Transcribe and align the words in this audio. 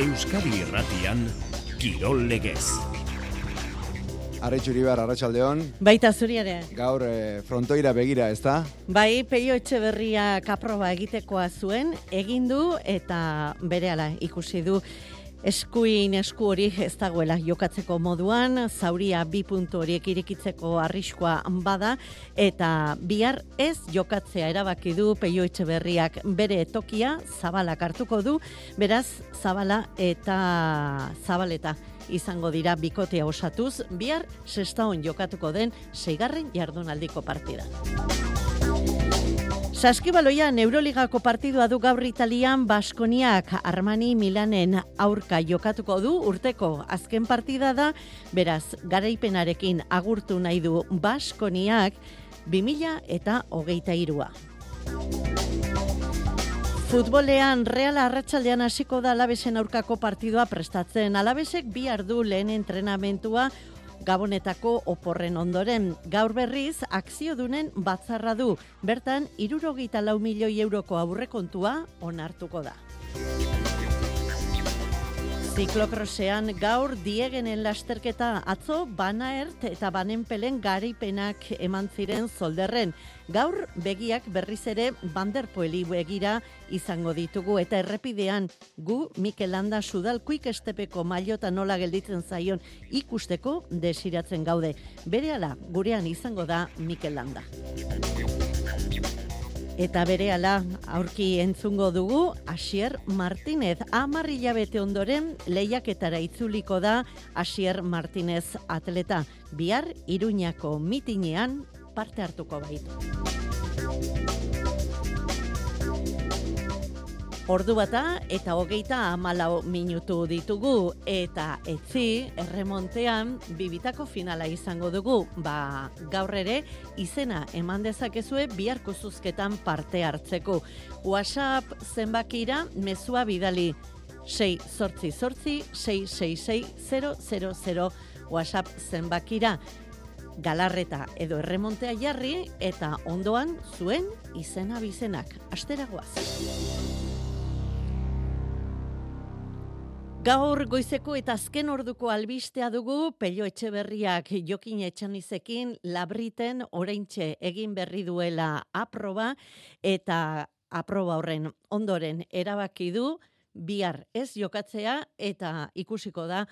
Euskadi 0.00 0.62
Irratian 0.62 1.26
Kirol 1.76 2.22
Legez. 2.24 2.62
Arretxuri 4.40 4.80
behar, 4.80 5.02
arratxaldeon. 5.02 5.60
Baita 5.84 6.08
zuri 6.14 6.38
ere. 6.40 6.54
Gaur 6.72 7.04
e, 7.04 7.42
frontoira 7.44 7.92
begira, 7.92 8.30
ez 8.32 8.40
da? 8.40 8.62
Bai, 8.88 9.26
peio 9.28 9.58
etxe 9.60 9.76
berria 9.82 10.24
kaproba 10.46 10.88
egitekoa 10.96 11.50
zuen, 11.52 11.92
egin 12.16 12.48
du 12.48 12.62
eta 12.88 13.20
bere 13.60 13.92
ikusi 14.24 14.62
du 14.64 14.80
eskuin 15.46 16.14
esku 16.18 16.50
hori 16.52 16.68
ez 16.84 16.92
dagoela 17.00 17.36
jokatzeko 17.40 17.98
moduan, 18.02 18.66
zauria 18.68 19.22
bi 19.24 19.42
puntu 19.46 19.80
horiek 19.80 20.06
irikitzeko 20.12 20.76
arriskoa 20.82 21.40
bada, 21.64 21.96
eta 22.36 22.96
bihar 23.00 23.42
ez 23.58 23.78
jokatzea 23.92 24.50
erabaki 24.52 24.94
du 24.94 25.14
peio 25.20 25.44
etxe 25.44 25.64
berriak 25.64 26.20
bere 26.24 26.64
tokia, 26.64 27.18
zabalak 27.40 27.82
hartuko 27.82 28.22
du, 28.22 28.38
beraz, 28.78 29.06
zabala 29.42 29.86
eta 29.98 31.12
zabaleta 31.26 31.76
izango 32.10 32.50
dira 32.50 32.74
bikotea 32.76 33.26
osatuz, 33.26 33.82
bihar 33.90 34.26
sextaon 34.44 35.04
jokatuko 35.04 35.52
den 35.52 35.72
seigarren 35.92 36.50
jardunaldiko 36.54 37.22
partida. 37.22 37.64
Saskibaloian 39.80 40.58
Euroligako 40.58 41.22
partidua 41.24 41.64
du 41.64 41.78
gaur 41.80 42.02
Italian 42.04 42.66
Baskoniak 42.68 43.54
Armani 43.64 44.10
Milanen 44.14 44.74
aurka 45.00 45.38
jokatuko 45.40 45.96
du 46.04 46.10
urteko 46.28 46.84
azken 46.84 47.24
partida 47.24 47.70
da, 47.72 47.86
beraz 48.36 48.76
garaipenarekin 48.84 49.80
agurtu 49.88 50.36
nahi 50.36 50.60
du 50.60 50.82
Baskoniak 50.90 51.96
2000 52.52 52.92
eta 53.08 53.38
hogeita 53.48 53.96
irua. 53.96 54.28
Futbolean 56.92 57.64
Real 57.64 57.96
Arratsaldean 58.04 58.60
hasiko 58.60 59.00
da 59.00 59.14
Alabesen 59.16 59.56
aurkako 59.56 59.96
partidua 59.96 60.44
prestatzen. 60.44 61.16
Alabesek 61.16 61.72
bi 61.72 61.88
ardu 61.88 62.20
lehen 62.20 62.52
entrenamentua 62.52 63.48
Gabonetako 64.06 64.80
oporren 64.86 65.36
ondoren. 65.36 65.94
Gaur 66.10 66.32
berriz, 66.32 66.78
akzio 66.90 67.36
dunen 67.36 67.70
batzarra 67.76 68.34
du. 68.34 68.54
Bertan, 68.82 69.28
irurogeita 69.38 70.00
lau 70.00 70.18
milioi 70.18 70.56
euroko 70.60 70.96
aurrekontua 70.96 71.76
onartuko 72.00 72.64
da. 72.64 72.76
Ziklokrosean 75.50 76.52
gaur 76.60 76.92
diegenen 77.02 77.64
lasterketa 77.64 78.28
atzo 78.52 78.84
banaert 78.86 79.64
eta 79.66 79.90
banenpelen 79.90 80.60
garaipenak 80.62 81.48
eman 81.58 81.88
ziren 81.90 82.28
zolderren. 82.30 82.92
Gaur 83.34 83.66
begiak 83.82 84.28
berriz 84.30 84.60
ere 84.70 84.92
banderpoeli 85.14 85.82
begira 85.90 86.36
izango 86.70 87.12
ditugu 87.18 87.58
eta 87.58 87.80
errepidean 87.82 88.46
gu 88.78 89.00
Mikel 89.18 89.50
Landa 89.50 89.82
sudalkuik 89.82 90.46
estepeko 90.46 91.02
mailota 91.02 91.50
nola 91.50 91.78
gelditzen 91.82 92.22
zaion 92.22 92.62
ikusteko 93.02 93.64
desiratzen 93.70 94.46
gaude. 94.46 94.76
Berehala 95.04 95.56
gurean 95.74 96.06
izango 96.06 96.46
da 96.46 96.68
Mikel 96.78 97.18
Landa. 97.18 97.42
Eta 99.80 100.02
bere 100.04 100.26
ala 100.28 100.58
aurki 100.92 101.38
entzungo 101.40 101.86
dugu 101.94 102.34
Asier 102.52 102.98
Martinez. 103.06 103.78
Amarri 103.96 104.36
jabete 104.42 104.76
ondoren 104.82 105.30
lehiaketara 105.48 106.20
itzuliko 106.20 106.82
da 106.84 107.06
Asier 107.32 107.80
Martinez 107.80 108.58
atleta. 108.68 109.22
Bihar 109.56 109.88
Iruñako 110.06 110.76
mitinean 110.78 111.62
parte 111.96 112.20
hartuko 112.20 112.60
baitu. 112.60 114.39
Ordu 117.50 117.74
bata 117.74 118.22
eta 118.30 118.54
hogeita 118.54 119.10
amalau 119.10 119.64
minutu 119.66 120.22
ditugu 120.30 120.94
eta 121.10 121.58
etzi 121.66 122.30
erremontean 122.38 123.42
bibitako 123.58 124.06
finala 124.06 124.46
izango 124.46 124.86
dugu. 124.94 125.26
Ba, 125.42 125.90
gaur 126.12 126.30
ere 126.38 126.62
izena 126.94 127.42
eman 127.58 127.82
dezakezue 127.82 128.46
biharko 128.54 128.94
zuzketan 128.94 129.58
parte 129.66 130.04
hartzeko. 130.06 130.62
WhatsApp 131.02 131.74
zenbakira 131.82 132.70
mezua 132.76 133.24
bidali 133.26 133.74
6 134.22 134.70
sortzi 134.70 135.10
sortzi 135.10 135.66
666 135.74 137.90
WhatsApp 138.30 138.70
zenbakira 138.78 139.58
galarreta 140.38 141.10
edo 141.18 141.42
erremontea 141.42 141.98
jarri 141.98 142.46
eta 142.60 142.94
ondoan 143.10 143.58
zuen 143.74 144.06
izena 144.38 144.78
bizenak. 144.78 145.34
Asteragoaz. 145.50 147.09
Gaur 150.20 150.66
goizeko 150.68 151.14
eta 151.16 151.32
azken 151.38 151.70
orduko 151.72 152.10
albistea 152.12 152.66
dugu 152.68 153.14
Pello 153.16 153.46
Etxeberriak 153.48 154.26
Jokin 154.44 154.82
Etxanizekin 154.84 155.70
labriten 155.94 156.60
oraintxe 156.76 157.30
egin 157.50 157.72
berri 157.72 158.02
duela 158.04 158.50
aproba 158.76 159.30
eta 159.80 160.18
aproba 160.68 161.16
horren 161.22 161.48
ondoren 161.72 162.20
erabaki 162.28 162.90
du 162.92 163.06
bihar 163.54 164.02
ez 164.12 164.34
jokatzea 164.36 164.98
eta 165.16 165.70
ikusiko 165.72 166.26
da 166.28 166.44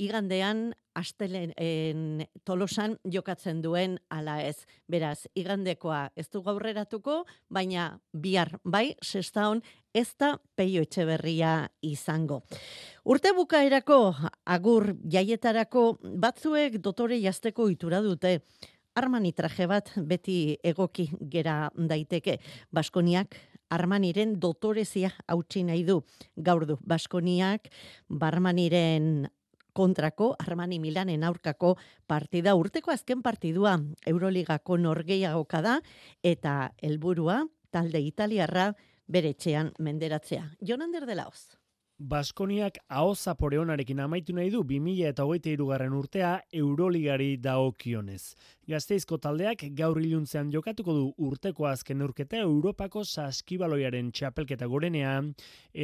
igandean 0.00 0.70
astelen 0.96 1.52
en, 1.60 2.24
tolosan 2.44 2.96
jokatzen 3.04 3.60
duen 3.62 3.98
ala 4.10 4.40
ez. 4.42 4.64
Beraz, 4.90 5.28
igandekoa 5.38 6.08
ez 6.16 6.26
du 6.32 6.42
gaurreratuko, 6.42 7.24
baina 7.52 7.92
bihar 8.12 8.56
bai, 8.64 8.96
sestaon 9.02 9.62
ez 9.94 10.08
da 10.18 10.34
peio 10.56 10.82
etxeberria 10.86 11.68
izango. 11.86 12.42
Urte 13.04 13.34
bukaerako 13.36 14.00
agur 14.46 14.94
jaietarako 15.04 15.84
batzuek 16.02 16.80
dotore 16.80 17.20
jazteko 17.20 17.68
itura 17.70 18.02
dute. 18.04 18.40
Armani 18.98 19.30
traje 19.32 19.68
bat 19.70 19.92
beti 19.96 20.58
egoki 20.66 21.06
gera 21.30 21.70
daiteke. 21.76 22.40
Baskoniak 22.74 23.36
Armaniren 23.70 24.34
dotorezia 24.42 25.12
hautsi 25.30 25.62
nahi 25.62 25.84
du. 25.86 26.00
Gaur 26.34 26.66
du, 26.66 26.76
Baskoniak 26.82 27.68
Barmaniren 28.08 29.28
kontrako 29.80 30.34
Armani 30.38 30.78
Milanen 30.78 31.24
aurkako 31.24 31.76
partida 32.10 32.52
urteko 32.58 32.92
azken 32.92 33.22
partidua 33.24 33.78
Euroligako 34.12 34.76
norgeiagoka 34.76 35.62
da 35.64 35.78
eta 36.32 36.56
helburua 36.84 37.38
talde 37.72 38.02
italiarra 38.04 38.66
bere 39.08 39.32
etxean 39.32 39.72
menderatzea. 39.78 40.44
Jonander 40.60 41.06
de 41.08 41.16
Laos. 41.16 41.48
Baskoniak 42.00 42.78
aho 42.88 43.14
zaporeonarekin 43.14 43.98
amaitu 44.00 44.32
nahi 44.36 44.52
du 44.52 44.62
2000 44.64 45.08
eta 45.14 45.24
hogeita 45.24 45.50
irugarren 45.52 45.96
urtea 45.96 46.30
Euroligari 46.52 47.34
daokionez. 47.36 48.34
Gazteizko 48.70 49.16
taldeak 49.18 49.64
gaur 49.74 49.98
iluntzean 49.98 50.50
jokatuko 50.54 50.92
du 50.94 51.06
urteko 51.26 51.64
azken 51.66 52.04
urketa 52.04 52.38
Europako 52.44 53.00
saskibaloiaren 53.02 54.12
txapelketa 54.14 54.68
gorenean 54.70 55.32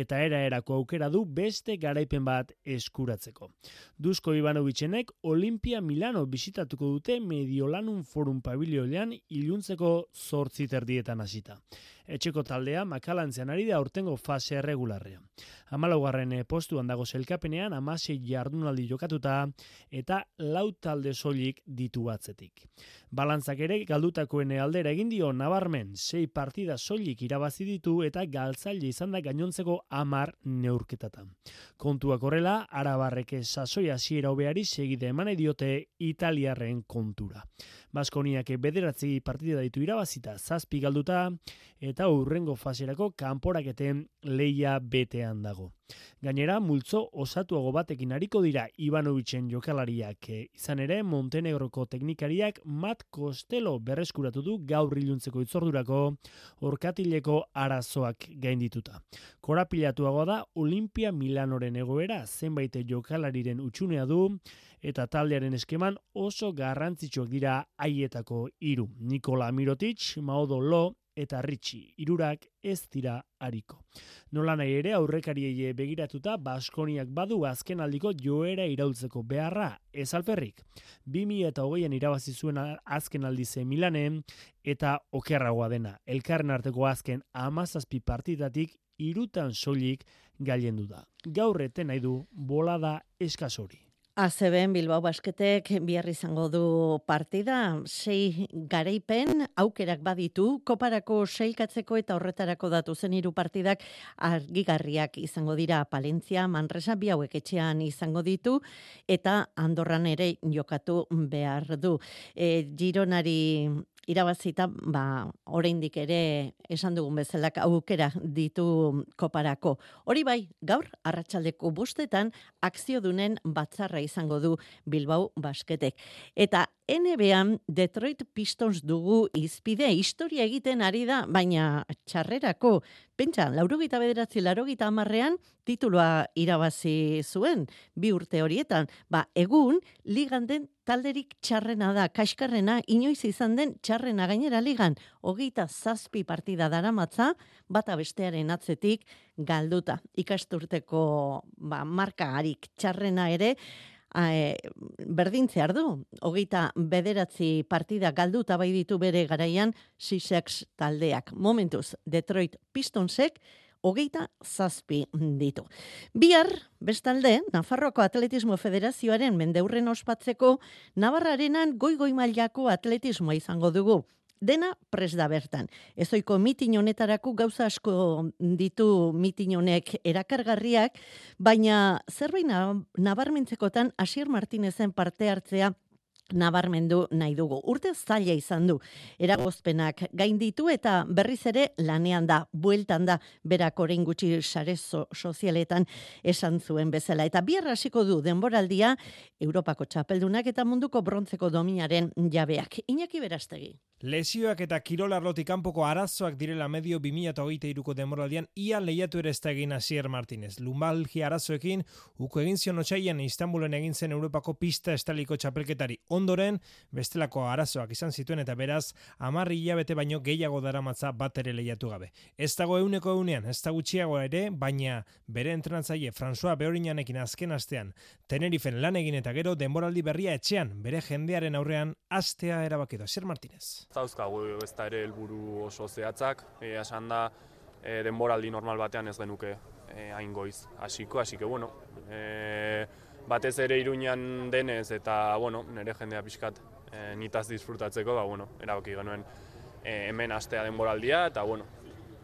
eta 0.02 0.20
era 0.22 0.44
erako 0.46 0.76
aukera 0.76 1.08
du 1.10 1.24
beste 1.38 1.74
garaipen 1.82 2.22
bat 2.28 2.52
eskuratzeko. 2.76 3.50
Duzko 3.98 4.36
Ivanovitzenek 4.38 5.10
Olimpia 5.32 5.80
Milano 5.80 6.22
bisitatuko 6.30 6.92
dute 6.94 7.18
Mediolanum 7.18 8.04
Forum 8.04 8.38
Pabilioilean 8.40 9.16
iluntzeko 9.40 9.92
zortzi 10.14 10.68
terdietan 10.70 11.26
hasita. 11.26 11.58
Etxeko 12.06 12.44
taldea 12.46 12.84
makalantzean 12.86 13.50
ari 13.50 13.66
da 13.66 13.80
urtengo 13.82 14.14
fase 14.16 14.60
erregularrean. 14.60 15.24
Amalaugarren 15.74 16.36
postuan 16.46 16.86
dago 16.86 17.02
zelkapenean 17.04 17.74
amasei 17.74 18.20
jardunaldi 18.22 18.86
jokatuta 18.86 19.40
eta 19.90 20.22
lau 20.38 20.68
talde 20.70 21.14
soilik 21.14 21.64
ditu 21.66 22.06
batzetik. 22.06 22.62
Balantzak 23.16 23.60
ere 23.64 23.78
galdutakoen 23.88 24.50
aldera 24.60 24.90
egin 24.92 25.08
dio 25.08 25.30
nabarmen 25.32 25.94
sei 25.96 26.26
partida 26.26 26.76
soilik 26.76 27.22
irabazi 27.22 27.64
ditu 27.64 27.94
eta 28.04 28.24
galtzaile 28.26 28.90
izan 28.90 29.14
da 29.14 29.20
gainontzeko 29.24 29.76
amar 29.90 30.34
neurketatan. 30.44 31.30
Kontuak 31.76 32.22
horrela, 32.22 32.66
arabarreke 32.70 33.42
sasoia 33.44 33.94
hasiera 33.94 34.30
hobeari 34.34 34.64
segide 34.64 35.08
eman 35.14 35.32
diote 35.36 35.70
italiarren 35.98 36.82
kontura. 36.82 37.44
Baskoniak 37.92 38.50
bederatzi 38.60 39.20
partida 39.20 39.62
ditu 39.64 39.80
irabazita 39.80 40.36
zazpi 40.38 40.80
galduta 40.80 41.30
eta 41.80 42.08
urrengo 42.10 42.56
faserako 42.56 43.12
kanporaketen 43.16 44.06
leia 44.22 44.78
betean 44.80 45.42
dago. 45.42 45.72
Gainera, 46.26 46.56
multzo 46.60 47.02
osatuago 47.12 47.70
batekin 47.76 48.12
hariko 48.16 48.40
dira 48.42 48.64
Ivanovicen 48.82 49.50
jokalariak. 49.52 50.28
E, 50.32 50.38
izan 50.56 50.80
ere, 50.82 51.02
Montenegroko 51.06 51.84
teknikariak 51.92 52.58
Mat 52.64 53.04
Kostelo 53.10 53.76
berreskuratu 53.78 54.42
du 54.42 54.56
gaur 54.66 54.96
iluntzeko 54.98 55.44
itzordurako 55.44 56.00
orkatileko 56.70 57.38
arazoak 57.52 58.28
gaindituta. 58.42 59.02
Korapilatuago 59.40 60.26
da 60.26 60.40
Olimpia 60.54 61.12
Milanoren 61.12 61.76
egoera 61.76 62.24
zenbait 62.26 62.80
jokalariren 62.88 63.60
utxunea 63.60 64.06
du 64.06 64.22
eta 64.82 65.06
taldearen 65.06 65.54
eskeman 65.54 65.96
oso 66.14 66.52
garrantzitsuak 66.52 67.28
dira 67.28 67.60
haietako 67.76 68.48
hiru. 68.60 68.88
Nikola 68.98 69.52
Mirotic, 69.52 70.16
Maodo 70.22 70.60
Lo 70.60 70.84
eta 71.16 71.40
Ritxi, 71.42 71.80
irurak 71.96 72.44
ez 72.62 72.82
dira 72.92 73.16
hariko. 73.40 73.80
Nola 74.36 74.56
nahi 74.60 74.74
ere 74.78 74.92
aurrekariei 74.98 75.72
begiratuta 75.76 76.36
Baskoniak 76.36 77.08
badu 77.08 77.40
azken 77.48 77.80
aldiko 77.80 78.12
joera 78.12 78.66
iraultzeko 78.68 79.22
beharra 79.22 79.70
ez 79.92 80.12
alperrik. 80.14 80.60
2000 81.06 81.48
eta 81.48 81.64
hogeian 81.64 81.96
irabazi 81.96 82.34
zuen 82.34 82.60
azken 82.84 83.24
aldize 83.24 83.64
Milanen 83.64 84.22
eta 84.62 84.98
okerragoa 85.12 85.70
dena. 85.72 85.96
Elkarren 86.06 86.50
arteko 86.50 86.86
azken 86.86 87.24
amazazpi 87.32 88.00
partidatik 88.00 88.76
irutan 88.98 89.54
soilik 89.54 90.04
gailendu 90.38 90.86
da. 90.86 91.02
Gaur 91.24 91.62
eten 91.62 91.88
nahi 91.92 92.00
du 92.00 92.20
bolada 92.30 93.00
eskasori. 93.20 93.85
ACBen 94.16 94.72
Bilbao 94.72 95.02
Basketek 95.04 95.66
bihar 95.84 96.06
izango 96.08 96.46
du 96.48 96.60
partida, 97.04 97.82
sei 97.84 98.46
garaipen 98.72 99.42
aukerak 99.60 100.00
baditu, 100.00 100.46
koparako 100.64 101.18
seilkatzeko 101.28 101.98
eta 102.00 102.16
horretarako 102.16 102.70
datu 102.72 102.94
zen 102.96 103.12
hiru 103.12 103.34
partidak 103.36 103.84
argigarriak 104.16 105.18
izango 105.20 105.52
dira 105.58 105.82
Palentzia, 105.84 106.46
Manresa, 106.48 106.96
bi 106.96 107.10
hauek 107.12 107.36
etxean 107.42 107.82
izango 107.84 108.22
ditu, 108.24 108.54
eta 109.06 109.50
Andorran 109.54 110.08
ere 110.08 110.30
jokatu 110.40 111.02
behar 111.12 111.76
du. 111.76 111.98
E, 112.32 112.70
Gironari 112.72 113.68
irabazita, 114.06 114.68
ba, 114.68 115.26
oraindik 115.46 115.96
ere 115.98 116.54
esan 116.70 116.94
dugun 116.94 117.18
bezala 117.20 117.50
aukera 117.64 118.10
ditu 118.22 119.04
koparako. 119.18 119.76
Hori 120.06 120.24
bai, 120.24 120.38
gaur 120.62 120.86
arratsaldeko 121.04 121.70
bostetan 121.70 122.32
akzio 122.62 123.00
dunen 123.00 123.38
batzarra 123.44 124.00
izango 124.00 124.40
du 124.40 124.56
Bilbao 124.86 125.32
basketek. 125.36 125.94
Eta 126.34 126.66
NBA 126.86 127.58
Detroit 127.66 128.22
Pistons 128.32 128.78
dugu 128.86 129.26
izpide 129.34 129.88
historia 129.90 130.44
egiten 130.46 130.84
ari 130.86 131.02
da, 131.08 131.24
baina 131.26 131.82
txarrerako, 132.06 132.78
pentsa, 133.18 133.48
laurogita 133.50 133.98
bederatzi, 133.98 134.42
laurogita 134.44 134.86
amarrean, 134.86 135.34
tituloa 135.66 136.26
irabazi 136.38 137.24
zuen, 137.26 137.64
bi 137.98 138.12
urte 138.14 138.42
horietan. 138.44 138.86
Ba, 139.10 139.24
egun, 139.34 139.80
ligan 140.04 140.46
den 140.46 140.68
talderik 140.86 141.34
txarrena 141.42 141.90
da, 141.96 142.06
kaskarrena, 142.06 142.78
inoiz 142.86 143.24
izan 143.26 143.56
den 143.58 143.74
txarrena 143.82 144.28
gainera 144.30 144.62
ligan, 144.62 144.94
hogeita 145.26 145.66
zazpi 145.66 146.22
partida 146.22 146.70
daramatza, 146.70 147.32
bata 147.66 147.98
bestearen 147.98 148.54
atzetik 148.54 149.02
galduta. 149.36 149.98
Ikasturteko 150.14 151.02
ba, 151.58 151.82
marka 151.82 152.30
harik 152.38 152.70
txarrena 152.78 153.26
ere, 153.34 153.56
e, 154.14 154.56
berdintze 155.06 155.62
ardu. 155.62 156.04
Hogeita 156.20 156.70
bederatzi 156.76 157.64
partida 157.68 158.12
galduta 158.12 158.56
bai 158.56 158.72
ditu 158.72 158.98
bere 158.98 159.26
garaian 159.26 159.74
Sixex 159.98 160.64
taldeak. 160.76 161.32
Momentuz, 161.32 161.94
Detroit 162.04 162.56
Pistonsek 162.72 163.40
hogeita 163.86 164.30
zazpi 164.42 165.04
ditu. 165.12 165.66
Bihar, 166.14 166.50
bestalde, 166.80 167.40
Nafarroko 167.52 168.02
Atletismo 168.02 168.56
Federazioaren 168.56 169.36
mendeurren 169.36 169.88
ospatzeko, 169.88 170.58
Navarrarenan 170.96 171.76
goi-goi 171.78 172.12
mailako 172.16 172.68
atletismoa 172.72 173.38
izango 173.38 173.70
dugu 173.70 174.04
dena 174.40 174.72
pres 174.90 175.14
da 175.16 175.28
bertan. 175.28 175.68
Ezoiko 175.96 176.38
mitin 176.38 176.76
honetarako 176.78 177.32
gauza 177.34 177.66
asko 177.66 178.30
ditu 178.38 179.12
mitin 179.14 179.56
honek 179.56 179.96
erakargarriak, 180.04 180.98
baina 181.38 182.02
zerbait 182.12 182.46
nabarmentzekotan 182.98 183.92
Asier 183.96 184.28
Martinezen 184.28 184.92
parte 184.92 185.30
hartzea 185.30 185.72
nabarmendu 186.32 187.06
nahi 187.10 187.34
dugu. 187.34 187.60
Urte 187.64 187.92
zaila 187.94 188.34
izan 188.34 188.66
du, 188.66 188.78
eragozpenak 189.18 190.06
gain 190.12 190.38
ditu 190.38 190.68
eta 190.72 191.04
berriz 191.08 191.46
ere 191.46 191.68
lanean 191.78 192.26
da, 192.26 192.42
bueltan 192.52 193.06
da, 193.06 193.18
berak 193.44 193.80
orain 193.80 194.04
gutxi 194.04 194.42
sare 194.42 194.76
sozialetan 194.76 195.86
esan 196.22 196.60
zuen 196.60 196.90
bezala. 196.90 197.24
Eta 197.24 197.40
bierra 197.40 197.72
hasiko 197.72 198.04
du 198.04 198.20
denboraldia 198.22 198.96
Europako 199.40 199.84
txapeldunak 199.84 200.46
eta 200.46 200.64
munduko 200.64 201.02
brontzeko 201.02 201.50
dominaren 201.50 202.12
jabeak. 202.32 202.80
Iñaki 202.88 203.20
berastegi. 203.20 203.76
Lesioak 204.04 204.60
eta 204.60 204.76
kirolarlotik 204.84 205.46
kanpoko 205.48 205.84
arazoak 205.88 206.34
direla 206.36 206.66
medio 206.68 206.98
2008ko 207.00 207.94
demoraldian 207.96 208.44
ia 208.54 208.80
lehiatu 208.80 209.22
ere 209.22 209.30
ez 209.30 209.40
da 209.40 209.50
egin 209.54 209.72
Asier 209.72 210.08
Martinez. 210.12 210.58
Lumbalgi 210.60 211.22
arazoekin, 211.24 211.82
uko 212.18 212.42
egin 212.42 212.58
zion 212.58 212.78
otxaian 212.78 213.20
Istanbulen 213.24 213.72
egin 213.74 213.94
zen 213.94 214.12
Europako 214.12 214.54
pista 214.60 214.92
estaliko 214.92 215.36
txapelketari 215.36 215.96
ondoren, 216.16 216.60
bestelako 216.90 217.46
arazoak 217.48 217.92
izan 217.92 218.12
zituen 218.12 218.42
eta 218.42 218.54
beraz, 218.58 218.92
amarri 219.18 219.60
hilabete 219.60 219.94
baino 219.94 220.20
gehiago 220.20 220.60
daramatza 220.64 221.12
bat 221.12 221.38
ere 221.38 221.52
lehiatu 221.52 221.92
gabe. 221.92 222.10
Ez 222.36 222.54
dago 222.56 222.78
euneko 222.78 223.14
eunean, 223.18 223.46
ez 223.46 223.60
da 223.62 223.74
gutxiago 223.76 224.18
ere, 224.20 224.48
baina 224.50 225.02
bere 225.26 225.52
entrenatzaile 225.56 226.12
François 226.16 226.56
Beorinanekin 226.56 227.20
azken 227.22 227.52
astean, 227.52 227.92
Tenerifen 228.26 228.80
lan 228.82 228.96
egin 228.98 229.14
eta 229.20 229.30
gero 229.36 229.54
denboraldi 229.54 230.02
berria 230.02 230.34
etxean, 230.34 230.72
bere 230.82 231.00
jendearen 231.04 231.54
aurrean, 231.54 231.94
astea 232.10 232.64
erabakido. 232.66 233.06
Asier 233.06 233.26
Martinez 233.28 233.86
zauzkagu 233.96 234.42
ez 234.64 234.72
da 234.76 234.86
ere 234.90 235.02
helburu 235.06 235.64
oso 235.66 235.88
zehatzak, 235.88 236.44
e, 236.60 236.74
esan 236.80 237.08
da 237.12 237.26
e, 237.82 238.02
denboraldi 238.06 238.52
normal 238.54 238.80
batean 238.84 239.08
ez 239.12 239.16
genuke 239.18 239.54
e, 239.92 240.10
hain 240.16 240.32
goiz 240.36 240.66
hasiko, 240.78 241.20
hasi 241.20 241.36
que 241.36 241.44
bueno, 241.44 241.70
e, 242.10 242.86
batez 243.28 243.58
ere 243.58 243.78
iruñan 243.78 244.50
denez 244.50 244.90
eta 244.90 245.36
bueno, 245.36 245.64
nire 245.74 245.94
jendea 245.94 246.22
pixkat 246.22 246.60
e, 246.92 247.14
nitaz 247.16 247.48
disfrutatzeko, 247.48 248.14
ba, 248.14 248.24
bueno, 248.24 248.48
erabaki 248.62 248.94
genuen 248.94 249.24
e, 249.82 250.08
hemen 250.08 250.32
astea 250.32 250.62
denboraldia 250.64 251.26
eta 251.32 251.42
bueno, 251.42 251.66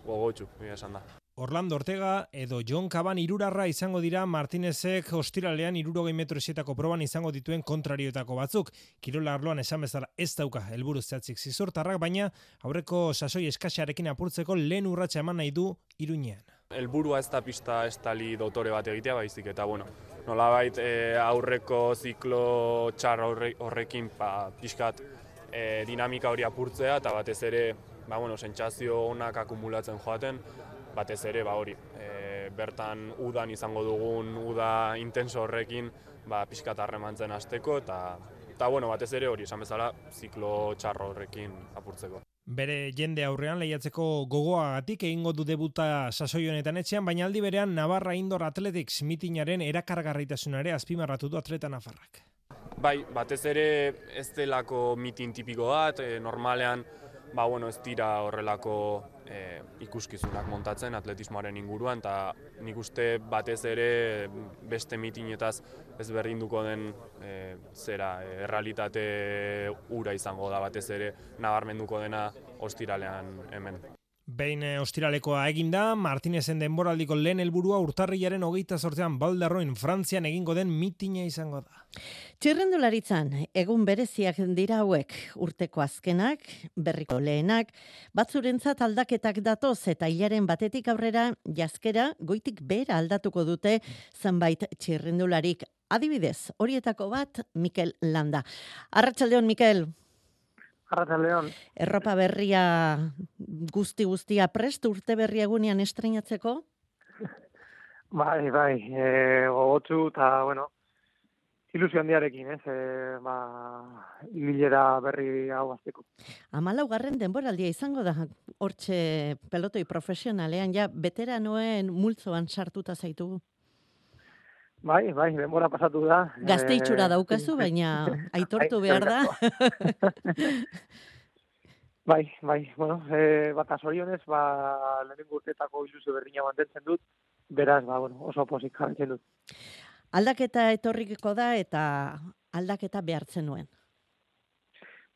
gogotxu, 0.07 0.49
esan 0.73 0.99
da. 0.99 1.03
Orlando 1.35 1.77
Ortega 1.77 2.29
edo 2.31 2.61
John 2.61 2.91
Caban 2.93 3.19
irurarra 3.19 3.65
izango 3.67 4.03
dira 4.05 4.27
Martinezek 4.27 5.09
hostiralean 5.17 5.79
irurogei 5.81 6.13
metro 6.13 6.37
esietako 6.37 6.75
proban 6.77 7.01
izango 7.01 7.33
dituen 7.33 7.63
kontrarioetako 7.63 8.37
batzuk. 8.37 8.69
Kirola 9.01 9.39
arloan 9.39 9.65
esan 9.65 9.81
bezala 9.81 10.11
ez 10.19 10.35
dauka 10.37 10.67
helburu 10.69 11.01
zehatzik 11.01 11.41
zizortarrak, 11.41 11.99
baina 11.99 12.29
aurreko 12.61 13.15
sasoi 13.15 13.47
eskaxarekin 13.49 14.13
apurtzeko 14.13 14.55
lehen 14.61 14.87
urratsa 14.87 15.25
eman 15.25 15.41
nahi 15.41 15.57
du 15.57 15.71
iruñean. 15.99 16.45
Helburua 16.75 17.19
ez 17.19 17.29
da 17.31 17.43
pista 17.43 17.85
ez 17.87 17.97
tali 18.03 18.35
dotore 18.37 18.71
bat 18.71 18.87
egitea 18.89 19.15
baizik 19.15 19.47
eta 19.53 19.65
bueno, 19.69 19.87
nola 20.27 20.49
bait 20.51 20.79
eh, 20.79 21.17
aurreko 21.21 21.95
ziklo 21.95 22.91
txar 22.97 23.23
horrekin 23.23 24.11
pa, 24.17 24.29
ba, 24.47 24.51
pixkat 24.61 25.03
e, 25.53 25.85
dinamika 25.87 26.31
hori 26.31 26.47
apurtzea 26.47 26.97
eta 27.01 27.13
batez 27.13 27.43
ere 27.49 27.65
ba, 28.09 28.17
bueno, 28.17 28.37
sentsazio 28.37 28.99
onak 29.13 29.43
akumulatzen 29.45 29.99
joaten, 29.99 30.41
batez 30.95 31.25
ere 31.29 31.45
ba 31.45 31.55
hori 31.59 31.75
e, 31.99 32.51
bertan 32.57 33.11
udan 33.25 33.51
izango 33.51 33.85
dugun 33.87 34.37
uda 34.43 34.97
intenso 35.01 35.43
horrekin 35.45 35.91
ba 36.29 36.45
pixkat 36.47 36.79
harremantzen 36.79 37.33
hasteko 37.33 37.79
eta 37.83 38.03
eta 38.51 38.69
bueno 38.69 38.89
batez 38.93 39.13
ere 39.19 39.29
hori 39.29 39.49
esan 39.49 39.65
bezala 39.65 39.93
ziklo 40.13 40.75
txarro 40.79 41.11
horrekin 41.11 41.57
apurtzeko 41.75 42.23
Bere 42.43 42.91
jende 42.99 43.23
aurrean 43.23 43.61
lehiatzeko 43.63 44.27
gogoagatik 44.27 45.05
egingo 45.07 45.33
du 45.33 45.45
debuta 45.47 46.11
sasoi 46.11 46.49
honetan 46.51 46.77
etxean, 46.77 47.05
baina 47.07 47.25
aldi 47.29 47.41
berean 47.41 47.75
Navarra 47.75 48.17
Indoor 48.19 48.43
Athletics 48.43 49.03
mitinaren 49.07 49.63
erakargarritasunare 49.63 50.73
azpimarratu 50.75 51.29
du 51.29 51.39
atleta 51.39 51.69
Nafarrak. 51.69 52.25
Bai, 52.83 53.05
batez 53.15 53.45
ere 53.47 53.67
ez 54.19 54.33
delako 54.35 54.97
mitin 54.97 55.33
tipiko 55.33 55.69
bat, 55.71 56.01
e, 56.01 56.19
normalean 56.19 56.83
ba, 57.33 57.47
bueno, 57.47 57.69
ez 57.69 57.79
dira 57.85 58.09
horrelako 58.27 58.75
e, 59.33 59.63
ikuskizunak 59.87 60.49
montatzen 60.51 60.95
atletismoaren 60.99 61.57
inguruan 61.57 62.03
eta 62.03 62.17
nik 62.67 62.79
uste 62.79 63.07
batez 63.35 63.61
ere 63.71 63.89
beste 64.71 64.99
mitinetaz 65.01 65.55
ez 66.01 66.11
berdinduko 66.11 66.63
den 66.67 66.91
e, 67.23 67.33
zera 67.75 68.13
errealitate 68.45 69.07
ura 69.91 70.15
izango 70.19 70.51
da 70.53 70.61
batez 70.61 70.89
ere 70.99 71.13
nabarmenduko 71.39 72.01
dena 72.05 72.29
ostiralean 72.63 73.35
hemen. 73.53 73.83
Behin 74.27 74.63
eh, 74.63 74.77
ostiralekoa 74.79 75.49
eginda, 75.51 75.97
Martinezen 75.99 76.61
denboraldiko 76.63 77.17
lehen 77.19 77.41
helburua 77.43 77.81
urtarriaren 77.83 78.45
hogeita 78.47 78.77
sortzean 78.79 79.17
baldarroin 79.19 79.73
Frantzian 79.75 80.29
egingo 80.29 80.55
den 80.55 80.71
mitina 80.71 81.25
izango 81.27 81.59
da. 81.65 81.83
Txirrendularitzan, 82.39 83.33
egun 83.53 83.83
bereziak 83.85 84.39
dira 84.55 84.79
hauek 84.85 85.17
urteko 85.43 85.83
azkenak, 85.83 86.47
berriko 86.77 87.19
lehenak, 87.19 87.73
batzurentzat 88.15 88.85
aldaketak 88.87 89.41
datoz 89.43 89.89
eta 89.91 90.07
hilaren 90.07 90.47
batetik 90.47 90.89
aurrera 90.89 91.33
jazkera 91.45 92.13
goitik 92.21 92.63
bera 92.63 93.01
aldatuko 93.03 93.43
dute 93.45 93.81
zenbait 94.15 94.63
txirrendularik. 94.79 95.67
Adibidez, 95.91 96.53
horietako 96.63 97.11
bat, 97.11 97.43
Mikel 97.55 97.97
Landa. 98.01 98.45
Arratxaldeon, 98.93 99.51
Mikel. 99.51 99.89
Arratxaldeon. 100.93 101.49
Erropa 101.87 102.15
berria 102.19 102.65
guzti 103.73 104.05
guztia 104.05 104.49
prest 104.53 104.85
urte 104.91 105.17
berria 105.17 105.49
egunean 105.49 105.81
estreinatzeko? 105.81 106.61
Bai, 108.13 108.51
bai, 108.53 108.75
e, 108.93 109.05
gogotu 109.49 110.11
eta, 110.11 110.27
bueno, 110.45 110.67
ilusio 111.73 112.03
handiarekin, 112.03 112.51
ez, 112.53 112.61
e, 112.69 112.75
ba, 113.25 113.37
ibilera 114.37 114.83
berri 115.01 115.49
hau 115.49 115.71
azteko. 115.73 116.05
Amalaugarren 116.61 117.17
denboraldia 117.17 117.71
izango 117.73 118.05
da, 118.05 118.13
hortxe 118.61 118.99
pelotoi 119.49 119.87
profesionalean, 119.89 120.77
ja, 120.77 120.91
veteranoen 120.93 121.89
multzoan 121.89 122.51
sartuta 122.53 122.93
zaitugu. 122.93 123.41
Bai, 124.83 125.13
bai, 125.15 125.31
denbora 125.37 125.69
pasatu 125.71 126.03
da. 126.05 126.25
Gazte 126.43 126.75
itxura 126.75 127.07
Eh, 127.07 127.13
daukazu, 127.15 127.57
baina 127.57 127.91
aitortu 128.39 128.81
behar 128.83 129.05
da. 129.07 129.23
Bai, 132.05 132.33
bai, 132.43 132.73
bueno, 132.77 132.97
e, 133.15 133.53
bat 133.55 133.69
zorionez, 133.79 134.25
ba, 134.27 134.41
lehenengo 135.07 135.37
urteetako 135.39 135.85
ilusio 135.87 136.13
berdina 136.17 136.43
mantentzen 136.43 136.83
dut, 136.85 137.01
beraz, 137.47 137.85
ba, 137.87 138.01
bueno, 138.03 138.19
oso 138.27 138.43
pozik 138.45 138.75
jarraitzen 138.75 139.13
dut. 139.13 139.23
Aldaketa 140.19 140.73
etorriko 140.75 141.31
da 141.39 141.53
eta 141.55 141.83
aldaketa 142.59 143.05
behartzen 143.07 143.47
nuen. 143.47 143.69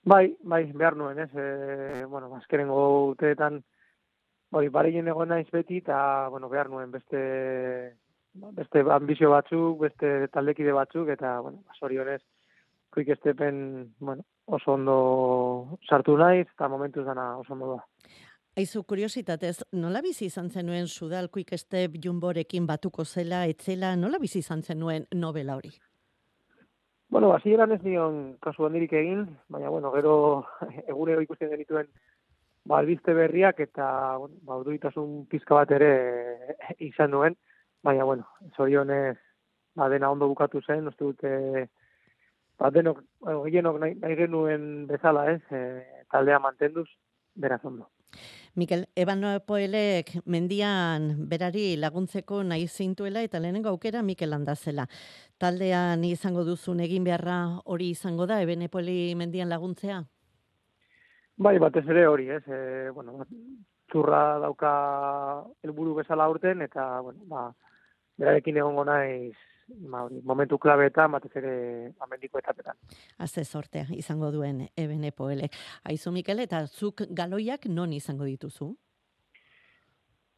Bai, 0.07 0.37
bai, 0.47 0.63
behar 0.71 0.95
nuen, 0.95 1.19
ez, 1.19 1.31
e, 1.35 2.05
bueno, 2.07 2.31
azkenengo 2.37 2.79
urteetan, 3.09 3.65
hori, 4.55 4.71
bareien 4.71 5.11
egon 5.11 5.35
naiz 5.35 5.49
beti, 5.51 5.83
eta, 5.83 6.29
bueno, 6.31 6.49
behar 6.49 6.71
nuen 6.71 6.95
beste, 6.95 7.19
beste 8.57 8.83
ambizio 8.93 9.31
batzuk, 9.31 9.81
beste 9.81 10.29
taldekide 10.33 10.73
batzuk, 10.73 11.09
eta, 11.15 11.41
bueno, 11.41 11.63
ba, 11.67 11.75
zorionez, 11.79 12.23
quick 12.93 13.17
stepen, 13.19 13.95
bueno, 13.99 14.25
oso 14.47 14.73
ondo 14.73 15.79
sartu 15.89 16.17
naiz, 16.17 16.47
eta 16.49 16.69
momentuz 16.69 17.05
dana 17.05 17.37
oso 17.39 17.53
ondo 17.53 17.75
da. 17.77 17.85
Aizu, 18.57 18.85
kuriositatez, 18.89 19.67
nola 19.77 20.01
bizi 20.01 20.31
izan 20.31 20.49
zenuen 20.49 20.87
Sudal 20.89 21.29
Quick 21.29 21.59
Step 21.61 21.99
jumborekin 22.03 22.67
batuko 22.67 23.05
zela, 23.05 23.45
etzela, 23.47 23.97
nola 23.97 24.19
bizi 24.19 24.41
izan 24.41 24.63
zenuen 24.63 25.05
novela 25.13 25.57
hori? 25.57 25.75
Bueno, 27.09 27.35
hasieran 27.35 27.73
ez 27.73 27.83
nion 27.85 28.37
kasu 28.43 28.65
handirik 28.67 28.95
egin, 28.97 29.27
baina 29.49 29.69
bueno, 29.69 29.93
gero 29.93 30.15
egunero 30.89 31.21
ikusten 31.23 31.53
genituen 31.53 31.91
ba 32.67 32.79
albiste 32.79 33.15
berriak 33.15 33.61
eta 33.61 34.17
bueno, 34.19 34.35
ba 34.43 34.59
pizka 35.31 35.55
bat 35.55 35.71
ere 35.71 35.91
izan 36.91 37.11
nuen, 37.11 37.37
baina 37.87 38.05
bueno, 38.05 38.27
zorionez 38.57 39.17
ba 39.77 39.89
dena 39.89 40.11
ondo 40.11 40.27
bukatu 40.29 40.61
zen, 40.67 40.89
uste 40.91 41.05
dute 41.05 41.33
ba 42.59 42.71
denok 42.75 43.03
gehienok 43.45 43.79
nahi, 43.83 43.95
nahi 44.01 44.17
genuen 44.19 44.87
bezala, 44.89 45.27
ez, 45.31 45.43
e, 45.53 45.61
taldea 46.11 46.41
mantenduz, 46.43 46.89
beraz 47.35 47.61
ondo. 47.65 47.91
Mikel, 48.57 48.87
Eban 48.97 49.23
Poelek 49.47 50.15
mendian 50.25 51.29
berari 51.29 51.77
laguntzeko 51.77 52.41
nahi 52.43 52.67
zintuela 52.67 53.23
eta 53.23 53.39
lehenengo 53.39 53.69
aukera 53.69 54.03
Mikel 54.03 54.33
handazela. 54.33 54.87
Taldean 55.39 56.05
izango 56.09 56.47
duzun 56.49 56.81
egin 56.81 57.05
beharra 57.05 57.61
hori 57.65 57.91
izango 57.93 58.27
da, 58.27 58.41
Eben 58.41 58.65
Poeli 58.73 59.15
mendian 59.15 59.53
laguntzea? 59.53 60.01
Bai, 61.37 61.59
batez 61.61 61.85
ere 61.93 62.07
hori, 62.09 62.31
ez, 62.33 62.43
e, 62.49 62.91
bueno, 62.97 63.27
zurra 63.93 64.39
dauka 64.41 64.73
helburu 65.63 65.95
bezala 66.01 66.25
aurten 66.25 66.65
eta 66.65 66.89
bueno, 67.01 67.21
ba 67.29 67.53
berarekin 68.19 68.57
egongo 68.57 68.85
naiz 68.85 69.35
ba, 69.69 70.05
hori, 70.07 70.21
momentu 70.23 70.59
klabeetan 70.59 71.11
batez 71.13 71.33
ere 71.37 71.93
amendiko 72.01 72.39
etapetan. 72.39 72.77
Aze 73.19 73.45
sortea 73.45 73.87
izango 73.91 74.31
duen 74.33 74.69
Eben 74.77 75.05
Poelek. 75.17 75.53
Aizu 75.85 76.13
Mikel, 76.13 76.41
eta 76.41 76.67
zuk 76.67 77.03
galoiak 77.11 77.67
non 77.67 77.93
izango 77.93 78.25
dituzu? 78.25 78.77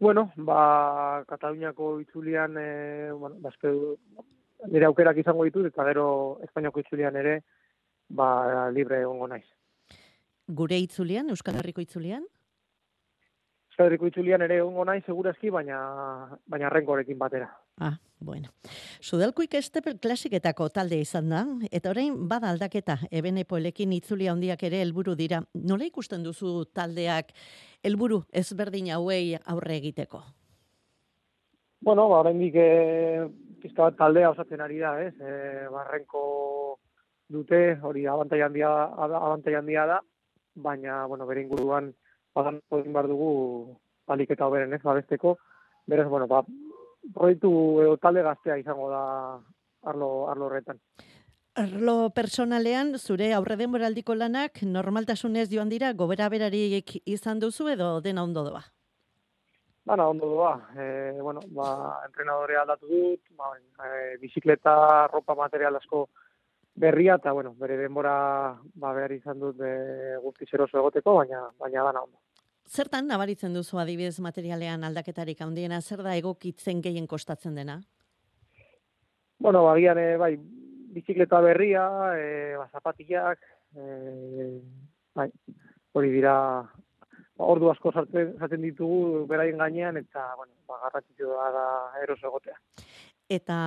Bueno, 0.01 0.31
ba, 0.37 1.25
Kataluniako 1.27 2.01
itzulian, 2.01 2.55
e, 2.57 3.11
bueno, 3.13 3.37
ba, 3.41 3.51
du- 3.63 3.99
nire 4.71 4.87
aukerak 4.87 5.17
izango 5.19 5.45
ditut, 5.45 5.67
eta 5.67 5.85
gero 5.85 6.39
Espainiako 6.43 6.81
itzulian 6.81 7.17
ere, 7.17 7.43
ba, 8.09 8.71
libre 8.71 9.01
egongo 9.03 9.27
naiz. 9.29 9.47
Gure 10.49 10.79
itzulian, 10.79 11.29
Euskal 11.31 11.57
Herriko 11.59 11.81
itzulian? 11.83 12.25
Euskal 13.69 13.87
Herriko 13.87 14.07
itzulian 14.07 14.43
ere 14.43 14.57
egongo 14.63 14.85
naiz, 14.85 15.05
segurazki, 15.05 15.51
baina, 15.51 16.39
baina 16.47 16.71
renkorekin 16.71 17.19
batera. 17.19 17.51
Ah, 17.79 17.99
bueno. 18.19 18.49
Sudalkuik 19.01 19.55
estepel 19.55 19.99
klasiketako 20.03 20.69
talde 20.75 20.99
izan 20.99 21.29
da, 21.31 21.45
eta 21.71 21.93
orain 21.93 22.17
bada 22.29 22.51
aldaketa, 22.51 22.99
ebene 23.11 23.45
poelekin 23.47 23.93
itzulia 23.95 24.33
handiak 24.33 24.65
ere 24.67 24.83
helburu 24.83 25.15
dira. 25.15 25.41
Nola 25.55 25.87
ikusten 25.87 26.25
duzu 26.27 26.65
taldeak 26.75 27.31
helburu 27.87 28.25
ezberdin 28.43 28.91
hauei 28.97 29.39
aurre 29.47 29.79
egiteko? 29.79 30.25
Bueno, 31.81 32.09
ba, 32.11 32.25
oraindik 32.25 32.57
e, 32.59 32.69
pizka 33.63 33.85
bat 33.87 33.99
taldea 34.01 34.33
osatzen 34.33 34.61
ari 34.61 34.81
da, 34.83 34.97
ez? 35.01 35.15
E, 35.23 35.69
barrenko 35.71 36.23
dute, 37.31 37.79
hori 37.87 38.07
abantai 38.11 38.43
handia, 38.43 38.73
abantai 38.99 39.55
handia 39.55 39.87
da, 39.87 40.01
baina, 40.59 41.05
bueno, 41.07 41.27
bere 41.29 41.45
inguruan, 41.47 41.93
badan 42.35 42.59
egin 42.81 42.97
behar 42.97 43.07
dugu 43.07 43.31
balik 44.09 44.35
eta 44.35 44.49
hoberen, 44.49 44.75
ez, 44.75 44.83
babesteko. 44.83 45.37
Beraz, 45.87 46.09
bueno, 46.11 46.27
ba, 46.27 46.43
proiektu 47.15 47.51
edo 47.83 47.97
talde 47.97 48.23
gaztea 48.23 48.59
izango 48.59 48.91
da 48.91 49.05
arlo, 49.83 50.29
arlo 50.31 50.47
horretan. 50.47 50.81
Arlo 51.59 52.11
personalean, 52.15 52.95
zure 52.99 53.33
aurre 53.35 53.57
denboraldiko 53.59 54.15
lanak 54.15 54.63
normaltasunez 54.63 55.49
joan 55.51 55.69
dira, 55.73 55.93
gobera 55.93 56.29
berarik 56.31 57.01
izan 57.05 57.41
duzu 57.43 57.69
edo 57.73 57.89
dena 58.01 58.23
ondo 58.23 58.45
doa? 58.47 58.63
Bana, 59.89 60.07
ondo 60.07 60.29
doa. 60.29 60.53
E, 60.77 60.87
bueno, 61.21 61.41
ba, 61.57 61.69
entrenadorea 62.07 62.63
aldatu 62.63 62.87
dut, 62.93 63.21
ba, 63.41 63.55
e, 63.89 64.17
bizikleta, 64.21 65.09
ropa 65.09 65.35
material 65.35 65.81
asko 65.81 66.09
berria, 66.79 67.17
eta, 67.17 67.33
bueno, 67.33 67.55
bere 67.59 67.79
denbora 67.81 68.15
ba, 68.75 68.93
behar 68.93 69.17
izan 69.17 69.41
dut 69.41 69.63
e, 69.65 69.75
guztiz 70.23 70.51
eroso 70.53 70.79
egoteko, 70.79 71.17
baina, 71.23 71.47
baina 71.59 71.87
dana 71.89 72.05
ondo. 72.05 72.21
Zertan 72.69 73.07
nabaritzen 73.09 73.55
duzu 73.57 73.79
adibidez 73.81 74.19
materialean 74.21 74.85
aldaketarik 74.85 75.41
handiena, 75.41 75.81
zer 75.81 76.03
da 76.05 76.15
egokitzen 76.21 76.83
gehien 76.85 77.07
kostatzen 77.09 77.55
dena? 77.57 77.79
Bueno, 79.39 79.63
bagian, 79.65 79.99
e, 79.99 80.17
bai, 80.21 80.35
bizikleta 80.93 81.41
berria, 81.41 81.87
e, 82.19 82.57
ba, 82.59 82.67
zapatillak, 82.73 83.41
e, 83.73 84.51
bai, 85.17 85.29
hori 85.97 86.13
dira, 86.13 86.35
ba, 87.39 87.49
ordu 87.55 87.71
asko 87.73 87.95
sartzen, 87.95 88.35
sartzen 88.39 88.67
ditugu 88.67 89.25
beraien 89.31 89.63
gainean, 89.63 89.97
eta, 90.03 90.27
bueno, 90.37 90.53
ba, 90.69 90.83
garrantzitsua 90.85 91.51
da, 91.55 91.65
da 91.95 92.05
eroso 92.05 92.29
egotea. 92.29 92.59
Eta 93.29 93.59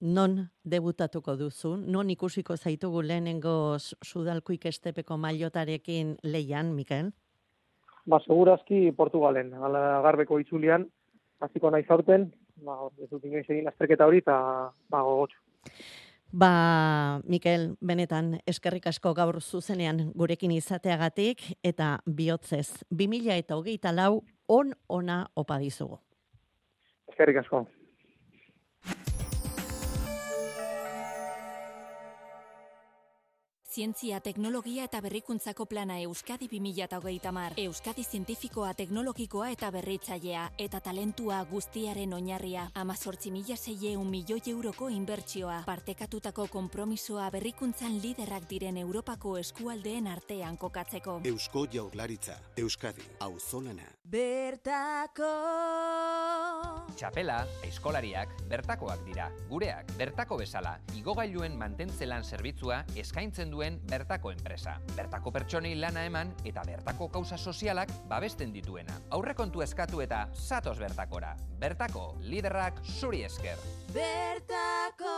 non 0.00 0.40
debutatuko 0.62 1.36
duzu? 1.40 1.76
Non 1.76 2.10
ikusiko 2.12 2.56
zaitugu 2.56 3.02
lehenengo 3.02 3.78
sudalkuik 3.80 4.66
estepeko 4.70 5.16
mailotarekin 5.16 6.18
leian, 6.22 6.74
Mikel? 6.76 7.14
Ba, 8.06 8.20
segurazki 8.22 8.92
Portugalen, 8.94 9.52
ala 9.66 10.00
garbeko 10.04 10.38
itzulian, 10.38 10.86
hasiko 11.42 11.70
naiz 11.74 11.86
aurten, 11.90 12.28
ba, 12.62 12.78
ez 13.02 13.08
dut 13.10 13.24
inoiz 13.26 13.46
egin 13.48 13.66
azterketa 13.66 14.06
hori, 14.06 14.22
eta 14.22 14.36
ba, 14.90 15.00
gogotxu. 15.02 15.40
Ba, 16.36 16.50
Mikel, 17.26 17.72
benetan, 17.80 18.36
eskerrik 18.46 18.86
asko 18.90 19.12
gaur 19.14 19.40
zuzenean 19.40 20.10
gurekin 20.14 20.54
izateagatik, 20.54 21.42
eta 21.66 21.96
bihotzez, 22.06 22.84
2000 22.90 23.38
eta 23.42 23.58
hogeita 23.58 23.94
lau, 23.94 24.22
on 24.48 24.74
ona 24.88 25.24
opa 25.34 25.58
dizugu. 25.58 25.98
Eskerrik 27.10 27.42
asko. 27.42 27.64
Zientzia, 33.76 34.20
teknologia 34.24 34.86
eta 34.88 35.02
berrikuntzako 35.04 35.66
plana 35.68 35.98
Euskadi 36.00 36.46
2030 36.48 37.32
mar. 37.36 37.52
Euskadi 37.60 38.04
zientifikoa, 38.08 38.70
teknologikoa 38.72 39.50
eta 39.52 39.68
berritzailea. 39.74 40.46
Eta 40.56 40.80
talentua 40.80 41.42
guztiaren 41.50 42.14
oinarria. 42.16 42.70
Amazortzi 42.72 43.30
mila 43.34 43.56
zeieun 43.56 44.08
milioi 44.08 44.40
euroko 44.54 44.88
inbertsioa. 44.88 45.58
Partekatutako 45.66 46.46
konpromisoa 46.54 47.28
berrikuntzan 47.34 47.98
liderrak 48.00 48.48
diren 48.48 48.78
Europako 48.80 49.36
eskualdeen 49.42 50.08
artean 50.08 50.56
kokatzeko. 50.56 51.20
Eusko 51.28 51.66
Jaurlaritza, 51.68 52.38
Euskadi, 52.56 53.04
auzolana. 53.20 53.92
Bertako... 54.08 55.28
Txapela, 56.96 57.42
eskolariak, 57.66 58.32
bertakoak 58.48 59.04
dira. 59.04 59.28
Gureak, 59.50 59.92
bertako 59.98 60.40
bezala, 60.40 60.78
igogailuen 60.96 61.58
mantentzelan 61.60 62.24
zerbitzua 62.24 62.84
eskaintzen 62.96 63.50
duen 63.52 63.65
bertako 63.90 64.30
enpresa. 64.30 64.76
Bertako 64.96 65.32
pertsonei 65.34 65.74
lana 65.74 66.04
eman 66.06 66.32
eta 66.44 66.62
bertako 66.66 67.08
kausa 67.18 67.36
sozialak 67.36 67.90
babesten 68.08 68.52
dituena. 68.54 69.00
Aurrekontu 69.10 69.62
eskatu 69.66 70.00
eta 70.04 70.26
satos 70.32 70.78
bertakora. 70.78 71.34
Bertako, 71.58 72.14
liderrak 72.22 72.82
zuri 72.98 73.24
esker. 73.26 73.58
Bertako... 73.94 75.16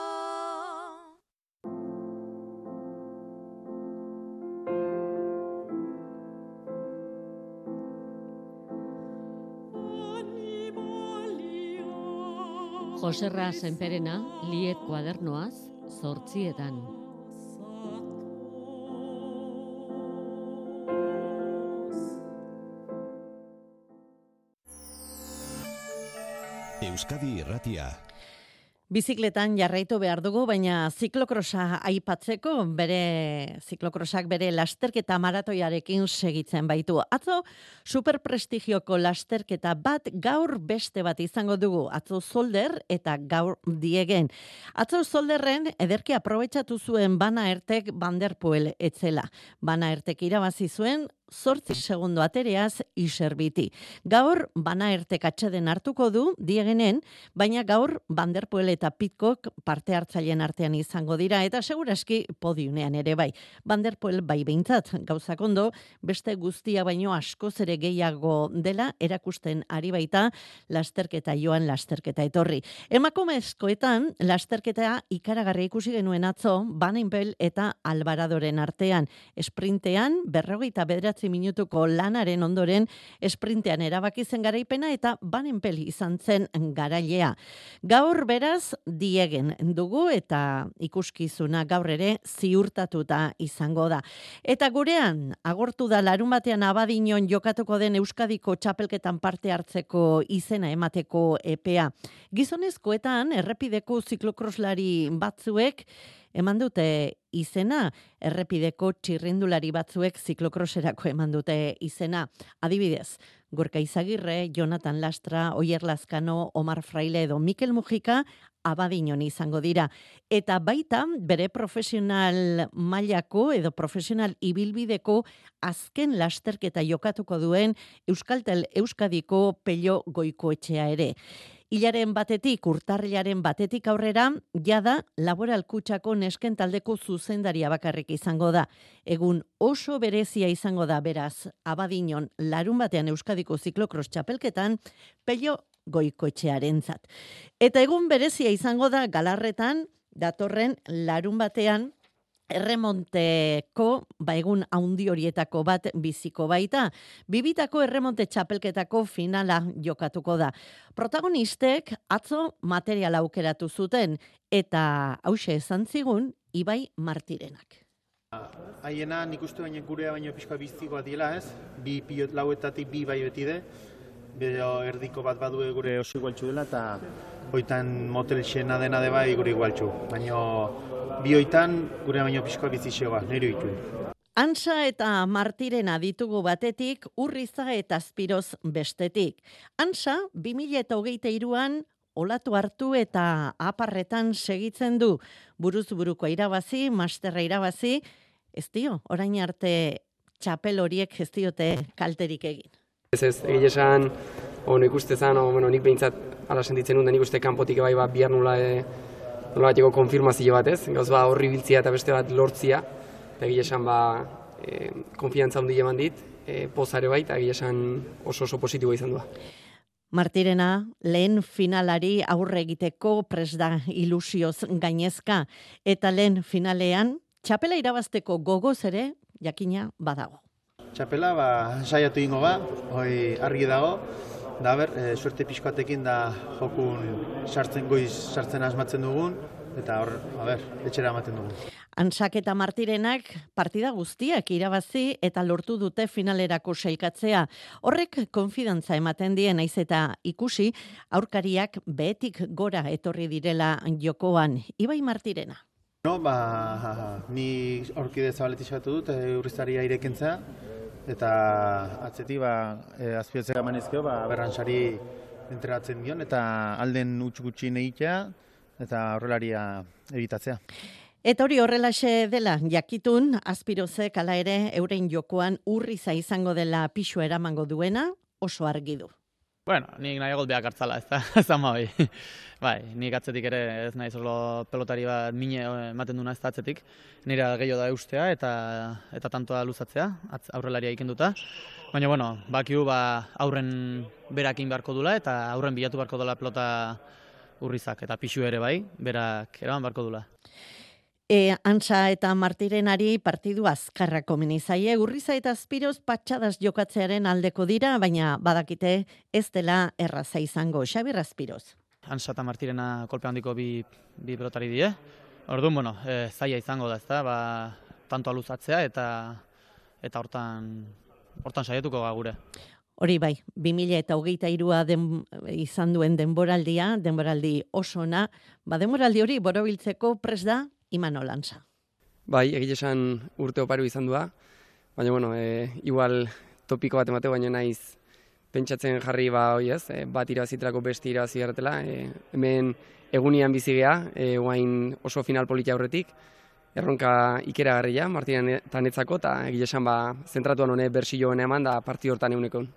Joserra 12.99 13.53
Senperena, 13.55 14.19
liet 14.51 14.81
kuadernoaz, 14.89 15.55
zortzietan. 16.01 17.08
Euskadi 26.99 27.37
Irratia. 27.39 27.85
Bizikletan 28.91 29.53
jarraitu 29.55 30.01
behar 30.03 30.19
dugu, 30.25 30.41
baina 30.49 30.89
ziklokrosa 30.91 31.77
aipatzeko, 31.87 32.55
bere 32.75 33.61
ziklokrosak 33.63 34.27
bere 34.27 34.49
lasterketa 34.51 35.19
maratoiarekin 35.23 36.09
segitzen 36.09 36.67
baitu. 36.67 36.97
Atzo, 37.15 37.43
superprestigioko 37.85 38.99
lasterketa 38.99 39.77
bat 39.79 40.11
gaur 40.25 40.57
beste 40.59 41.05
bat 41.07 41.21
izango 41.21 41.55
dugu. 41.61 41.85
Atzo 41.93 42.19
zolder 42.19 42.81
eta 42.89 43.15
gaur 43.21 43.61
diegen. 43.85 44.33
Atzo 44.75 45.05
zolderren 45.05 45.71
ederki 45.79 46.19
aprobetsatu 46.19 46.81
zuen 46.81 47.15
bana 47.21 47.47
ertek 47.53 47.93
banderpuel 47.93 48.73
etzela. 48.81 49.29
Bana 49.61 49.93
ertek 49.95 50.27
irabazi 50.27 50.67
zuen 50.67 51.07
zortzi 51.33 51.75
segundo 51.75 52.23
atereaz 52.23 52.83
iserbiti. 52.97 53.69
Gaur, 54.05 54.49
bana 54.55 54.91
ertek 54.95 55.25
atxeden 55.29 55.69
hartuko 55.69 56.09
du, 56.11 56.25
diegenen, 56.39 57.01
baina 57.35 57.63
gaur, 57.69 57.99
banderpuel 58.09 58.71
eta 58.73 58.91
pitkok 58.91 59.51
parte 59.65 59.95
hartzaileen 59.95 60.41
artean 60.45 60.75
izango 60.75 61.17
dira, 61.21 61.43
eta 61.45 61.63
seguraski 61.63 62.25
podiunean 62.41 62.95
ere 62.99 63.15
bai. 63.19 63.31
Banderpuel 63.65 64.23
bai 64.23 64.43
behintzat, 64.45 64.93
gauzak 65.09 65.41
ondo, 65.41 65.69
beste 66.03 66.35
guztia 66.35 66.85
baino 66.85 67.13
askoz 67.15 67.55
ere 67.65 67.79
gehiago 67.81 68.49
dela, 68.53 68.93
erakusten 69.01 69.65
ari 69.69 69.93
baita, 69.95 70.29
lasterketa 70.69 71.35
joan 71.39 71.67
lasterketa 71.69 72.25
etorri. 72.27 72.63
Emakumezkoetan, 72.91 74.15
lasterketa 74.25 74.99
ikaragarri 75.15 75.69
ikusi 75.69 75.93
genuen 75.95 76.25
atzo, 76.25 76.63
Banenpel 76.69 77.35
eta 77.39 77.73
Albaradoren 77.85 78.59
artean. 78.63 79.09
Esprintean, 79.37 80.23
berrogeita 80.27 80.87
bederatzi 81.19 81.29
minutuko 81.29 81.87
lanaren 81.87 82.43
ondoren, 82.43 82.87
esprintean 83.21 83.83
erabaki 83.83 84.25
zen 84.25 84.43
garaipena 84.43 84.93
eta 84.93 85.17
Banenpel 85.21 85.79
izan 85.79 86.19
zen 86.19 86.47
garailea. 86.75 87.35
Gaur 87.83 88.25
beraz, 88.27 88.75
diegen 88.87 89.55
dugu 89.75 90.09
eta 90.11 90.69
ikuskizuna 90.79 91.65
gaur 91.65 91.89
ere 91.91 92.19
ziurtatuta 92.25 93.33
izango 93.39 93.89
da. 93.89 94.01
Eta 94.45 94.69
gurean, 94.71 95.35
agortu 95.43 95.89
da 95.89 96.01
larun 96.03 96.31
batean 96.31 96.63
abadinon 96.63 97.29
jokatuko 97.29 97.79
den 97.79 97.97
Euskadiko 97.97 98.55
txapelketan 98.57 99.19
parte 99.19 99.51
hartzeko 99.51 100.23
izena 100.29 100.71
emateko 100.71 101.39
epea. 101.43 101.91
Gizonezkoetan, 102.35 103.33
errepideko 103.33 104.01
ziklokroslari 104.03 105.09
batzuek, 105.11 105.85
eman 106.35 106.59
dute 106.59 107.18
izena, 107.33 107.89
errepideko 108.21 108.93
txirrindulari 109.03 109.71
batzuek 109.75 110.19
ziklokroserako 110.19 111.09
eman 111.11 111.33
dute 111.33 111.77
izena. 111.81 112.27
Adibidez, 112.61 113.19
Gorka 113.51 113.81
Izagirre, 113.81 114.51
Jonathan 114.53 115.01
Lastra, 115.01 115.55
Oier 115.57 115.83
Lazkano, 115.83 116.51
Omar 116.55 116.83
Fraile 116.83 117.23
edo 117.25 117.39
Mikel 117.39 117.73
Mujika 117.73 118.25
abadinon 118.65 119.23
izango 119.23 119.61
dira. 119.65 119.89
Eta 120.31 120.59
baita 120.59 121.05
bere 121.19 121.49
profesional 121.49 122.69
mailako 122.73 123.53
edo 123.57 123.73
profesional 123.73 124.35
ibilbideko 124.41 125.23
azken 125.65 126.19
lasterketa 126.19 126.85
jokatuko 126.85 127.39
duen 127.41 127.77
Euskaltel 128.07 128.67
Euskadiko 128.75 129.61
pello 129.65 130.03
goikoetxea 130.07 130.91
ere. 130.97 131.15
Ilaren 131.69 132.15
batetik, 132.17 132.65
urtarrilaren 132.65 133.43
batetik 133.45 133.91
aurrera, 133.93 134.31
jada 134.65 134.95
laboral 135.21 135.67
kutsako 135.69 136.15
nesken 136.17 136.55
taldeko 136.57 136.95
zuzendaria 136.97 137.69
bakarrik 137.69 138.15
izango 138.17 138.49
da. 138.57 138.63
Egun 139.05 139.43
oso 139.61 139.99
berezia 140.01 140.49
izango 140.49 140.87
da 140.89 141.03
beraz, 141.05 141.51
abadinon 141.69 142.31
larun 142.39 142.81
batean 142.81 143.13
Euskadiko 143.13 143.59
ziklokros 143.59 144.09
txapelketan, 144.09 144.79
pello 145.29 145.59
goikoetxearen 145.85 146.81
zat. 146.81 147.05
Eta 147.61 147.85
egun 147.85 148.09
berezia 148.09 148.49
izango 148.49 148.89
da 148.89 149.05
galarretan, 149.07 149.85
datorren 150.17 150.79
larun 150.89 151.37
batean, 151.37 151.91
erremonteko, 152.49 153.89
ba 154.19 154.35
egun 154.39 154.65
haundi 154.75 155.09
horietako 155.13 155.63
bat 155.65 155.91
biziko 155.95 156.49
baita. 156.51 156.89
Bibitako 157.29 157.83
erremonte 157.85 158.27
txapelketako 158.27 159.05
finala 159.05 159.61
jokatuko 159.85 160.39
da. 160.41 160.53
Protagonistek 160.97 161.95
atzo 162.09 162.55
material 162.63 163.19
aukeratu 163.21 163.69
zuten 163.69 164.17
eta 164.51 165.19
hause 165.23 165.59
esan 165.61 165.87
zigun 165.87 166.33
Ibai 166.57 166.89
Martirenak. 166.97 167.85
Haiena 168.85 169.23
nik 169.25 169.41
uste 169.47 169.63
baina 169.65 169.81
gurea 169.81 170.11
baino 170.13 170.33
pixka 170.37 170.57
biztikoa 170.61 171.01
dila 171.05 171.31
ez, 171.39 171.47
bi 171.85 172.01
pilot 172.05 172.35
lauetatik 172.37 172.91
bi 172.93 173.07
bai 173.09 173.23
beti 173.25 173.47
de, 173.49 173.63
bero 174.39 174.83
erdiko 174.87 175.23
bat 175.27 175.39
badue 175.41 175.73
gure 175.75 175.99
oso 175.99 176.19
igualtxu 176.19 176.51
dela 176.51 176.65
eta 176.69 176.83
hoitan 177.53 178.09
motel 178.13 178.45
xena 178.45 178.79
dena 178.79 179.01
de 179.01 179.11
bai 179.11 179.35
gure 179.35 179.51
igualtxu. 179.51 179.89
Baina 180.11 180.39
bi 181.25 181.35
hoitan 181.35 181.81
gure 182.07 182.23
baino 182.23 182.45
pixka 182.47 182.71
bizitxegoa, 182.71 183.25
nire 183.27 183.53
ditu. 183.53 183.73
Ansa 184.39 184.85
eta 184.87 185.27
Martirena 185.27 185.97
ditugu 185.99 186.45
batetik, 186.47 187.09
urriza 187.19 187.73
eta 187.75 187.99
azpiroz 187.99 188.55
bestetik. 188.63 189.43
Ansa, 189.83 190.15
2008an 190.35 191.81
olatu 192.15 192.55
hartu 192.55 192.93
eta 192.95 193.55
aparretan 193.59 194.35
segitzen 194.35 194.99
du. 195.03 195.17
Buruz 195.59 195.89
buruko 195.91 196.31
irabazi, 196.31 196.87
masterra 196.91 197.43
irabazi, 197.43 197.99
ez 198.55 198.69
dio, 198.71 199.01
orain 199.11 199.35
arte 199.43 199.73
txapel 200.39 200.79
horiek 200.79 201.21
ez 201.21 201.31
diote 201.35 201.73
kalterik 201.99 202.47
egin. 202.47 202.78
Ez 203.17 203.23
ez, 203.23 203.37
egia 203.49 203.71
esan, 203.71 204.03
ono 204.69 204.85
ikuste 204.85 205.17
zan, 205.17 205.39
o, 205.41 205.47
bueno, 205.49 205.71
nik 205.73 205.81
behintzat 205.81 206.17
ala 206.53 206.61
sentitzen 206.61 206.99
nuen, 206.99 207.07
nik 207.09 207.23
uste 207.25 207.39
kanpotik 207.41 207.79
bai 207.81 207.95
bat 207.97 208.11
bihar 208.13 208.29
nula, 208.29 208.53
e, 208.61 208.83
nola 209.55 209.71
bateko 209.71 209.89
konfirmazio 209.97 210.53
bat 210.53 210.67
ez, 210.69 210.83
gauz 210.93 211.07
ba 211.09 211.23
horri 211.25 211.49
biltzia 211.49 211.81
eta 211.81 211.89
beste 211.95 212.13
bat 212.13 212.29
lortzia, 212.29 212.83
eta 213.39 213.47
egia 213.47 213.65
esan 213.65 213.87
ba, 213.87 213.95
e, 214.61 214.91
konfiantza 215.17 215.63
hundi 215.63 215.79
eman 215.81 215.97
dit, 215.97 216.19
e, 216.45 216.67
pozare 216.75 217.09
bai, 217.09 217.23
eta 217.25 217.39
egia 217.41 217.55
esan 217.57 217.79
oso 218.29 218.45
oso 218.45 218.59
positibo 218.61 218.93
izan 218.93 219.15
du. 219.17 219.23
Martirena, 220.13 220.69
lehen 221.01 221.41
finalari 221.41 222.19
aurre 222.29 222.61
egiteko 222.67 223.23
pres 223.23 223.55
da 223.57 223.71
ilusioz 223.89 224.67
gainezka, 224.85 225.47
eta 225.81 226.13
lehen 226.13 226.43
finalean, 226.45 227.17
txapela 227.41 227.81
irabazteko 227.81 228.37
gogoz 228.45 228.83
ere, 228.93 229.15
jakina 229.41 229.89
badago. 229.97 230.43
Txapela, 230.95 231.33
ba, 231.37 231.49
saiatu 231.85 232.21
ingo 232.21 232.41
ba, 232.43 232.57
hoi 232.95 233.37
argi 233.45 233.69
dago, 233.69 233.99
da 234.65 234.75
ber, 234.79 234.93
e, 234.99 235.15
suerte 235.17 235.47
pixkoatekin 235.47 236.03
da 236.07 236.19
jokun 236.59 237.47
sartzen 237.47 237.87
goiz, 237.91 238.11
sartzen 238.11 238.65
asmatzen 238.67 239.05
dugun, 239.07 239.37
eta 239.79 240.01
hor, 240.03 240.17
a 240.41 240.47
ber, 240.49 240.65
etxera 240.89 241.13
ematen 241.13 241.39
dugun. 241.39 241.53
Ansak 241.99 242.37
eta 242.39 242.55
Martirenak 242.55 243.27
partida 243.59 243.91
guztiak 243.95 244.53
irabazi 244.55 245.17
eta 245.23 245.43
lortu 245.43 245.79
dute 245.81 246.07
finalerako 246.07 246.75
sailkatzea. 246.75 247.45
Horrek 247.83 248.21
konfidantza 248.31 248.95
ematen 248.99 249.35
die 249.35 249.55
naiz 249.55 249.75
eta 249.83 250.03
ikusi 250.23 250.71
aurkariak 251.11 251.81
behetik 251.87 252.45
gora 252.55 252.85
etorri 252.91 253.27
direla 253.27 253.77
jokoan. 253.99 254.61
Ibai 254.79 255.03
Martirena. 255.03 255.59
No, 256.09 256.15
ba, 256.25 257.21
ni 257.29 257.85
aurkide 258.01 258.31
zabaletik 258.33 258.71
dut, 258.81 259.11
e, 259.13 259.35
urrizaria 259.37 259.83
irekentza, 259.85 260.39
eta 261.05 261.33
atzeti 262.07 262.39
ba, 262.41 262.53
e, 262.97 263.11
azpiotzera 263.19 263.61
manezkeo, 263.67 264.01
ba, 264.07 264.15
berransari 264.31 264.79
entrenatzen 265.53 266.01
dion, 266.01 266.25
eta 266.25 266.41
alden 266.81 267.13
utx 267.27 267.45
gutxi 267.45 267.69
negitea, 267.77 268.15
eta 268.87 269.03
horrelaria 269.19 269.67
ebitatzea. 270.15 270.57
Eta 271.21 271.45
hori 271.45 271.61
horrelaxe 271.61 272.15
dela, 272.33 272.57
jakitun, 272.73 273.35
azpirozek 273.45 274.17
ala 274.17 274.41
ere 274.41 274.57
euren 274.81 275.13
jokoan 275.13 275.61
urriza 275.69 276.17
izango 276.17 276.57
dela 276.57 276.87
pixua 276.89 277.29
eramango 277.29 277.69
duena, 277.69 278.09
oso 278.41 278.65
argi 278.65 278.97
du. 278.97 279.13
Bueno, 279.69 279.85
nik 280.01 280.17
nahi 280.17 280.33
behar 280.49 280.65
hartzala, 280.65 280.97
ez 280.97 281.05
da, 281.11 281.19
ez 281.41 281.45
da 281.45 281.59
bai. 281.61 282.81
nik 282.97 283.13
atzetik 283.13 283.45
ere 283.45 283.59
ez 283.89 283.95
nahi 283.95 284.11
zolo 284.11 284.65
pelotari 284.71 285.05
bat 285.05 285.35
mine 285.35 285.91
ematen 285.91 286.17
duna 286.17 286.33
ez 286.33 286.41
da 286.41 286.49
atzetik. 286.49 286.81
Nire 287.27 287.45
gehiago 287.61 287.83
da 287.83 287.89
eustea 287.93 288.31
eta 288.33 288.53
eta 289.13 289.29
tantoa 289.29 289.61
luzatzea, 289.65 290.07
atz, 290.33 290.49
aurrelaria 290.57 290.91
ikenduta. 290.91 291.35
Baina, 291.93 292.09
bueno, 292.09 292.31
bakiu 292.49 292.87
ba, 292.89 293.29
aurren 293.37 294.07
berakin 294.31 294.73
beharko 294.73 294.97
dula 294.97 295.15
eta 295.21 295.37
aurren 295.53 295.77
bilatu 295.77 296.01
beharko 296.01 296.17
dula 296.17 296.35
pelota 296.35 296.65
urrizak 297.61 298.09
eta 298.09 298.17
pixu 298.17 298.49
ere 298.49 298.59
bai, 298.65 298.79
berak 298.97 299.61
eraman 299.61 299.85
beharko 299.85 300.09
dula. 300.09 300.25
E, 301.29 301.53
Antsa 301.61 302.07
eta 302.09 302.31
Martirenari 302.33 303.19
partidu 303.21 303.67
azkarra 303.69 304.23
komeni 304.25 304.57
zaie, 304.65 304.95
urriza 304.97 305.35
eta 305.37 305.53
azpiroz 305.53 305.99
patxadas 306.01 306.57
jokatzearen 306.57 307.29
aldeko 307.29 307.67
dira, 307.69 307.91
baina 308.01 308.39
badakite 308.41 309.05
ez 309.37 309.51
dela 309.53 309.93
erraza 310.01 310.41
izango, 310.41 310.87
Xabi 310.89 311.13
Azpiroz. 311.13 311.77
Antsa 312.09 312.33
eta 312.33 312.43
Martirena 312.43 313.05
kolpe 313.11 313.29
handiko 313.29 313.53
bi, 313.53 313.85
bi 314.17 314.39
pelotari 314.39 314.71
die, 314.73 314.89
Orduan, 315.49 315.75
bueno, 315.75 315.93
e, 316.07 316.31
zaila 316.33 316.57
izango 316.57 316.89
da, 316.89 316.97
ezta? 316.97 317.21
Ba, 317.23 317.77
tanto 318.09 318.31
aluzatzea 318.31 318.81
eta 318.85 319.05
eta 320.01 320.21
hortan 320.21 320.87
hortan 321.45 321.65
saiatuko 321.65 322.01
ga 322.07 322.15
gure. 322.17 322.35
Hori 323.05 323.19
bai, 323.21 323.35
2000 323.55 324.01
eta 324.01 324.17
hogeita 324.17 324.49
irua 324.49 324.81
den, 324.85 325.27
izan 325.53 325.93
duen 325.93 326.17
denboraldia, 326.17 326.97
denboraldi 326.97 327.63
osona, 327.71 328.31
ba 328.65 328.81
denboraldi 328.81 329.21
hori 329.23 329.39
borobiltzeko 329.45 330.17
pres 330.25 330.43
da 330.49 330.65
Imano 330.91 331.23
Lanza. 331.25 331.65
Bai, 332.29 332.51
egile 332.55 332.75
esan 332.77 333.21
urte 333.41 333.63
oparu 333.65 333.87
izan 333.89 334.07
dua, 334.07 334.27
baina 334.97 335.11
bueno, 335.11 335.33
e, 335.35 335.71
igual 335.89 336.27
topiko 336.69 336.99
bat 337.01 337.09
emateu, 337.09 337.33
baina 337.33 337.51
naiz 337.51 337.97
pentsatzen 338.53 339.01
jarri 339.01 339.29
ba 339.33 339.55
hoi 339.57 339.71
ez, 339.73 339.85
e, 339.91 340.05
bat 340.05 340.29
irabazitrako 340.31 340.83
besti 340.85 341.11
irabazi 341.11 341.41
e, 341.41 342.11
hemen 342.33 342.75
egunian 343.13 343.53
bizigea, 343.53 344.11
e, 344.15 344.37
guain 344.37 344.97
oso 345.03 345.23
final 345.23 345.47
politia 345.47 345.73
aurretik, 345.75 346.09
erronka 346.75 347.41
ikera 347.47 347.75
garria, 347.81 348.09
Martina 348.09 348.61
tanetzako, 348.71 349.17
eta 349.17 349.49
egile 349.49 349.65
esan 349.65 349.85
ba, 349.85 350.15
zentratuan 350.27 350.71
hone 350.71 350.89
bersioen 350.89 351.41
eman 351.41 351.65
da 351.65 351.81
parti 351.81 352.11
hortan 352.11 352.33
egunekon. 352.33 352.69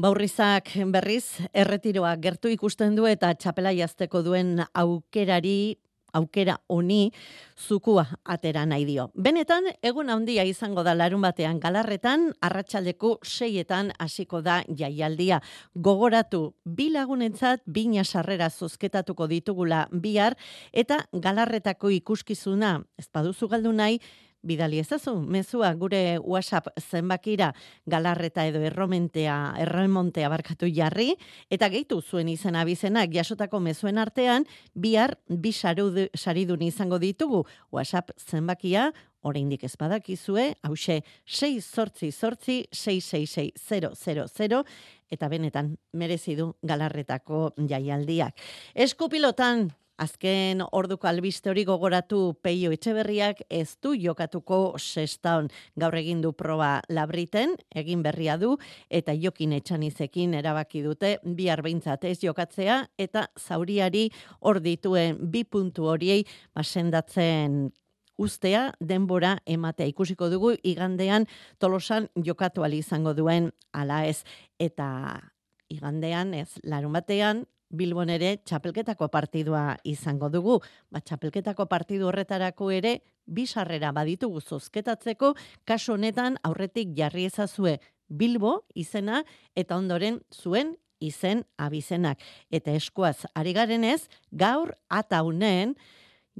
Baurrizak 0.00 0.70
berriz, 0.86 1.42
erretiroa 1.52 2.14
gertu 2.16 2.48
ikusten 2.48 2.94
du 2.96 3.06
eta 3.06 3.34
txapela 3.34 3.72
jazteko 3.76 4.22
duen 4.22 4.62
aukerari 4.72 5.76
aukera 6.12 6.58
honi 6.68 7.10
zukua 7.56 8.06
atera 8.24 8.64
nahi 8.66 8.84
dio. 8.88 9.10
Benetan, 9.14 9.68
egun 9.82 10.10
handia 10.10 10.44
izango 10.44 10.82
da 10.82 10.94
larun 10.94 11.22
batean 11.22 11.60
galarretan, 11.60 12.30
arratsaldeko 12.40 13.18
seietan 13.22 13.92
hasiko 13.98 14.40
da 14.42 14.62
jaialdia. 14.68 15.40
Gogoratu, 15.74 16.54
bi 16.64 16.90
lagunentzat 16.90 17.62
bina 17.66 18.04
sarrera 18.04 18.50
zozketatuko 18.50 19.26
ditugula 19.26 19.86
bihar, 19.92 20.36
eta 20.72 21.04
galarretako 21.12 21.90
ikuskizuna, 22.00 22.80
ez 22.98 23.08
baduzu 23.12 23.48
galdu 23.48 23.72
nahi, 23.72 24.00
bidali 24.42 24.78
ezazu, 24.80 25.16
mezua 25.20 25.72
gure 25.74 26.18
WhatsApp 26.18 26.68
zenbakira 26.80 27.52
galarreta 27.86 28.46
edo 28.48 28.62
erromentea, 28.64 29.54
erremontea 29.60 30.28
barkatu 30.32 30.68
jarri, 30.72 31.14
eta 31.50 31.68
gehitu 31.72 32.00
zuen 32.00 32.28
izan 32.32 32.56
abizenak 32.56 33.12
jasotako 33.12 33.60
mezuen 33.60 33.98
artean, 33.98 34.46
bihar 34.74 35.18
bi 35.28 35.52
saridun 35.52 36.62
izango 36.62 36.98
ditugu. 36.98 37.44
WhatsApp 37.72 38.10
zenbakia, 38.18 38.92
oraindik 39.22 39.64
ez 39.64 39.74
badakizue, 39.76 40.54
hause 40.64 41.02
6 41.26 41.60
sortzi 41.60 42.10
sortzi 42.12 42.64
666 42.72 44.64
eta 45.10 45.28
benetan 45.28 45.74
merezi 45.92 46.36
du 46.38 46.54
galarretako 46.62 47.50
jaialdiak. 47.68 48.38
Eskupilotan 48.74 49.68
Azken 50.00 50.62
orduko 50.72 51.08
albiste 51.10 51.50
hori 51.50 51.66
gogoratu 51.68 52.32
peio 52.40 52.70
etxeberriak 52.72 53.42
ez 53.52 53.76
du 53.84 53.92
jokatuko 53.92 54.78
sestaon 54.78 55.50
gaur 55.76 55.96
egin 55.98 56.22
du 56.24 56.30
proba 56.32 56.70
labriten, 56.88 57.52
egin 57.76 58.00
berria 58.02 58.38
du, 58.40 58.54
eta 58.88 59.12
jokin 59.12 59.52
etxanizekin 59.58 60.38
erabaki 60.40 60.80
dute 60.86 61.18
bi 61.24 61.50
arbeintzat 61.52 62.08
ez 62.08 62.16
jokatzea, 62.22 62.78
eta 62.96 63.26
zauriari 63.36 64.06
hor 64.40 64.62
dituen 64.64 65.20
bi 65.20 65.44
puntu 65.44 65.90
horiei 65.92 66.24
basendatzen 66.56 67.68
ustea 68.16 68.70
denbora 68.80 69.36
ematea. 69.44 69.92
Ikusiko 69.92 70.30
dugu 70.32 70.54
igandean 70.64 71.28
tolosan 71.58 72.08
jokatu 72.16 72.64
izango 72.72 73.12
duen 73.12 73.52
ala 73.72 74.06
ez. 74.06 74.24
Eta 74.58 75.20
igandean 75.68 76.34
ez 76.34 76.56
larun 76.64 76.92
batean 76.92 77.44
Bilbon 77.70 78.10
ere 78.10 78.36
txapelketako 78.44 79.08
partidua 79.08 79.76
izango 79.86 80.28
dugu. 80.28 80.58
Ba, 80.90 81.00
txapelketako 81.00 81.66
partidu 81.70 82.08
horretarako 82.10 82.70
ere 82.74 82.98
bisarrera 83.26 83.92
baditugu 83.94 84.40
zozketatzeko, 84.40 85.34
kaso 85.64 85.94
honetan 85.94 86.38
aurretik 86.42 86.94
jarri 86.98 87.28
ezazue 87.30 87.78
Bilbo 88.10 88.64
izena 88.74 89.22
eta 89.54 89.78
ondoren 89.78 90.18
zuen 90.34 90.74
izen 91.00 91.44
abizenak. 91.56 92.18
Eta 92.50 92.74
eskuaz 92.76 93.24
ari 93.34 93.54
garenez, 93.56 94.08
gaur 94.30 94.74
ataunen 94.88 95.76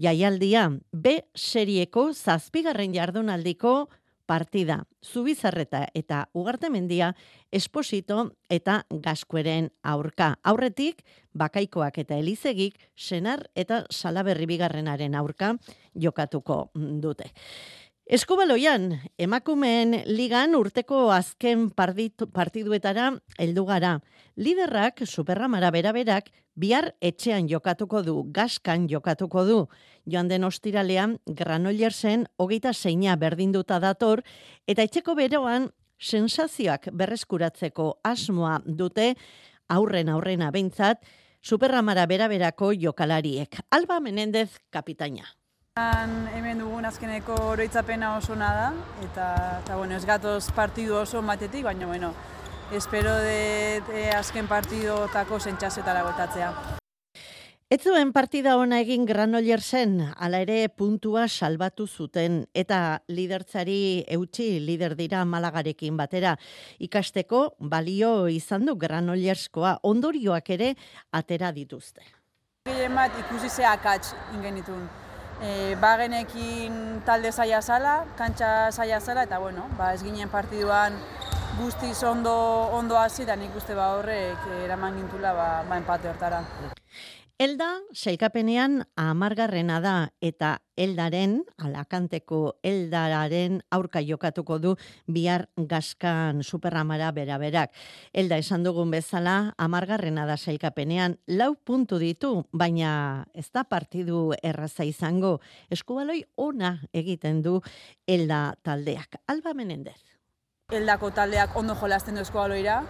jaialdia 0.00 0.66
B 0.92 1.20
serieko 1.34 2.10
zazpigarren 2.12 2.94
jardunaldiko 2.94 3.88
partida. 4.30 4.84
Zubizarreta 5.02 5.88
eta 5.94 6.28
Ugartemendia 6.38 7.08
esposito 7.50 8.28
eta 8.48 8.84
gaskueren 9.02 9.72
aurka. 9.82 10.36
Aurretik, 10.46 11.02
bakaikoak 11.34 11.98
eta 12.04 12.18
elizegik 12.22 12.78
senar 12.94 13.48
eta 13.58 13.82
salaberri 13.90 14.46
bigarrenaren 14.46 15.18
aurka 15.18 15.56
jokatuko 15.98 16.60
dute. 17.02 17.32
Eskubaloian, 18.10 18.96
emakumeen 19.22 19.92
ligan 20.10 20.56
urteko 20.58 21.12
azken 21.14 21.68
partiduetara 21.70 23.04
heldu 23.38 23.62
gara. 23.68 23.92
Liderrak, 24.34 25.04
superramara 25.06 25.70
beraberak, 25.70 26.32
bihar 26.58 26.88
etxean 26.98 27.46
jokatuko 27.46 28.02
du, 28.02 28.16
gaskan 28.34 28.88
jokatuko 28.90 29.46
du. 29.46 29.60
Joan 30.10 30.26
den 30.26 30.42
ostiralean, 30.42 31.20
granollersen 31.24 32.26
hogeita 32.34 32.74
zeina 32.74 33.14
berdinduta 33.14 33.78
dator, 33.78 34.24
eta 34.66 34.82
etxeko 34.82 35.14
beroan, 35.14 35.70
sensazioak 36.02 36.90
berreskuratzeko 36.90 37.92
asmoa 38.02 38.58
dute, 38.66 39.12
aurren 39.70 40.10
aurrena 40.10 40.50
behintzat, 40.50 41.06
superramara 41.40 42.10
beraberako 42.10 42.74
jokalariek. 42.74 43.62
Alba 43.70 44.00
Menendez, 44.02 44.50
kapitaina. 44.74 45.30
Hemen 45.78 46.58
dugun 46.58 46.84
azkeneko 46.84 47.36
oroitzapena 47.52 48.16
oso 48.16 48.34
da, 48.34 48.72
eta, 49.04 49.60
eta 49.62 49.76
bueno, 49.76 49.94
ez 49.94 50.04
gatoz 50.04 50.50
partidu 50.50 50.96
oso 50.96 51.22
matetik, 51.22 51.62
baina 51.64 51.86
bueno, 51.86 52.12
espero 52.72 53.14
de, 53.16 53.80
de 53.88 54.10
azken 54.10 54.48
partidotako 54.48 55.38
zentxazetara 55.38 56.02
gotatzea. 56.02 56.52
Ez 57.70 57.82
zuen 57.84 58.12
partida 58.12 58.56
ona 58.58 58.80
egin 58.80 59.06
Granollersen, 59.06 60.00
ala 60.18 60.40
ere 60.42 60.68
puntua 60.68 61.28
salbatu 61.28 61.86
zuten, 61.86 62.46
eta 62.52 63.02
lidertzari 63.06 64.04
eutxi 64.08 64.58
lider 64.58 64.96
dira 64.98 65.24
malagarekin 65.24 65.96
batera. 65.96 66.34
Ikasteko 66.80 67.54
balio 67.60 68.26
izan 68.26 68.66
du 68.66 68.74
Granollerskoa, 68.74 69.78
ondorioak 69.84 70.50
ere 70.50 70.74
atera 71.12 71.52
dituzte. 71.52 72.02
Gehien 72.66 72.98
bat 72.98 73.14
ikusi 73.22 73.48
zeak 73.48 73.86
atx 73.86 74.16
ingenitun 74.34 74.82
e, 75.42 75.76
bagenekin 75.80 77.02
talde 77.06 77.32
zaila 77.32 77.62
zala, 77.62 77.94
kantxa 78.18 78.70
zaila 78.72 79.00
zala, 79.00 79.24
eta 79.28 79.38
bueno, 79.38 79.68
ba, 79.78 79.92
ez 79.94 80.02
ginen 80.02 80.28
partiduan 80.28 80.98
guztiz 81.60 82.02
ondo, 82.04 82.34
ondo 82.72 82.98
hasi, 82.98 83.24
da 83.24 83.36
nik 83.36 83.56
uste 83.56 83.74
ba 83.74 83.94
horrek 83.96 84.50
eraman 84.64 85.00
gintula 85.00 85.32
ba, 85.34 85.48
ba 85.68 85.80
empate 85.80 86.08
hortara. 86.08 86.44
Elda, 87.40 87.78
seikapenean 87.96 88.82
amargarrena 89.00 89.78
da 89.80 89.92
eta 90.20 90.58
eldaren, 90.76 91.38
alakanteko 91.56 92.40
eldararen 92.60 93.62
aurka 93.72 94.02
jokatuko 94.04 94.58
du 94.60 94.74
bihar 95.08 95.46
gaskan 95.56 96.42
superramara 96.44 97.08
beraberak. 97.16 97.72
Elda 98.12 98.36
esan 98.36 98.60
dugun 98.68 98.92
bezala, 98.92 99.54
amargarrena 99.56 100.26
da 100.28 100.36
seikapenean, 100.36 101.16
lau 101.32 101.54
puntu 101.56 101.96
ditu, 101.96 102.44
baina 102.52 103.24
ez 103.32 103.48
da 103.48 103.64
partidu 103.64 104.34
erraza 104.42 104.84
izango, 104.84 105.38
eskubaloi 105.72 106.20
ona 106.36 106.76
egiten 106.92 107.40
du 107.40 107.62
elda 108.04 108.50
taldeak. 108.60 109.16
Alba 109.32 109.56
Menendez. 109.56 109.96
Eldako 110.76 111.08
taldeak 111.16 111.56
ondo 111.56 111.72
jolazten 111.72 112.20
du 112.20 112.20
eskubaloira, 112.20 112.82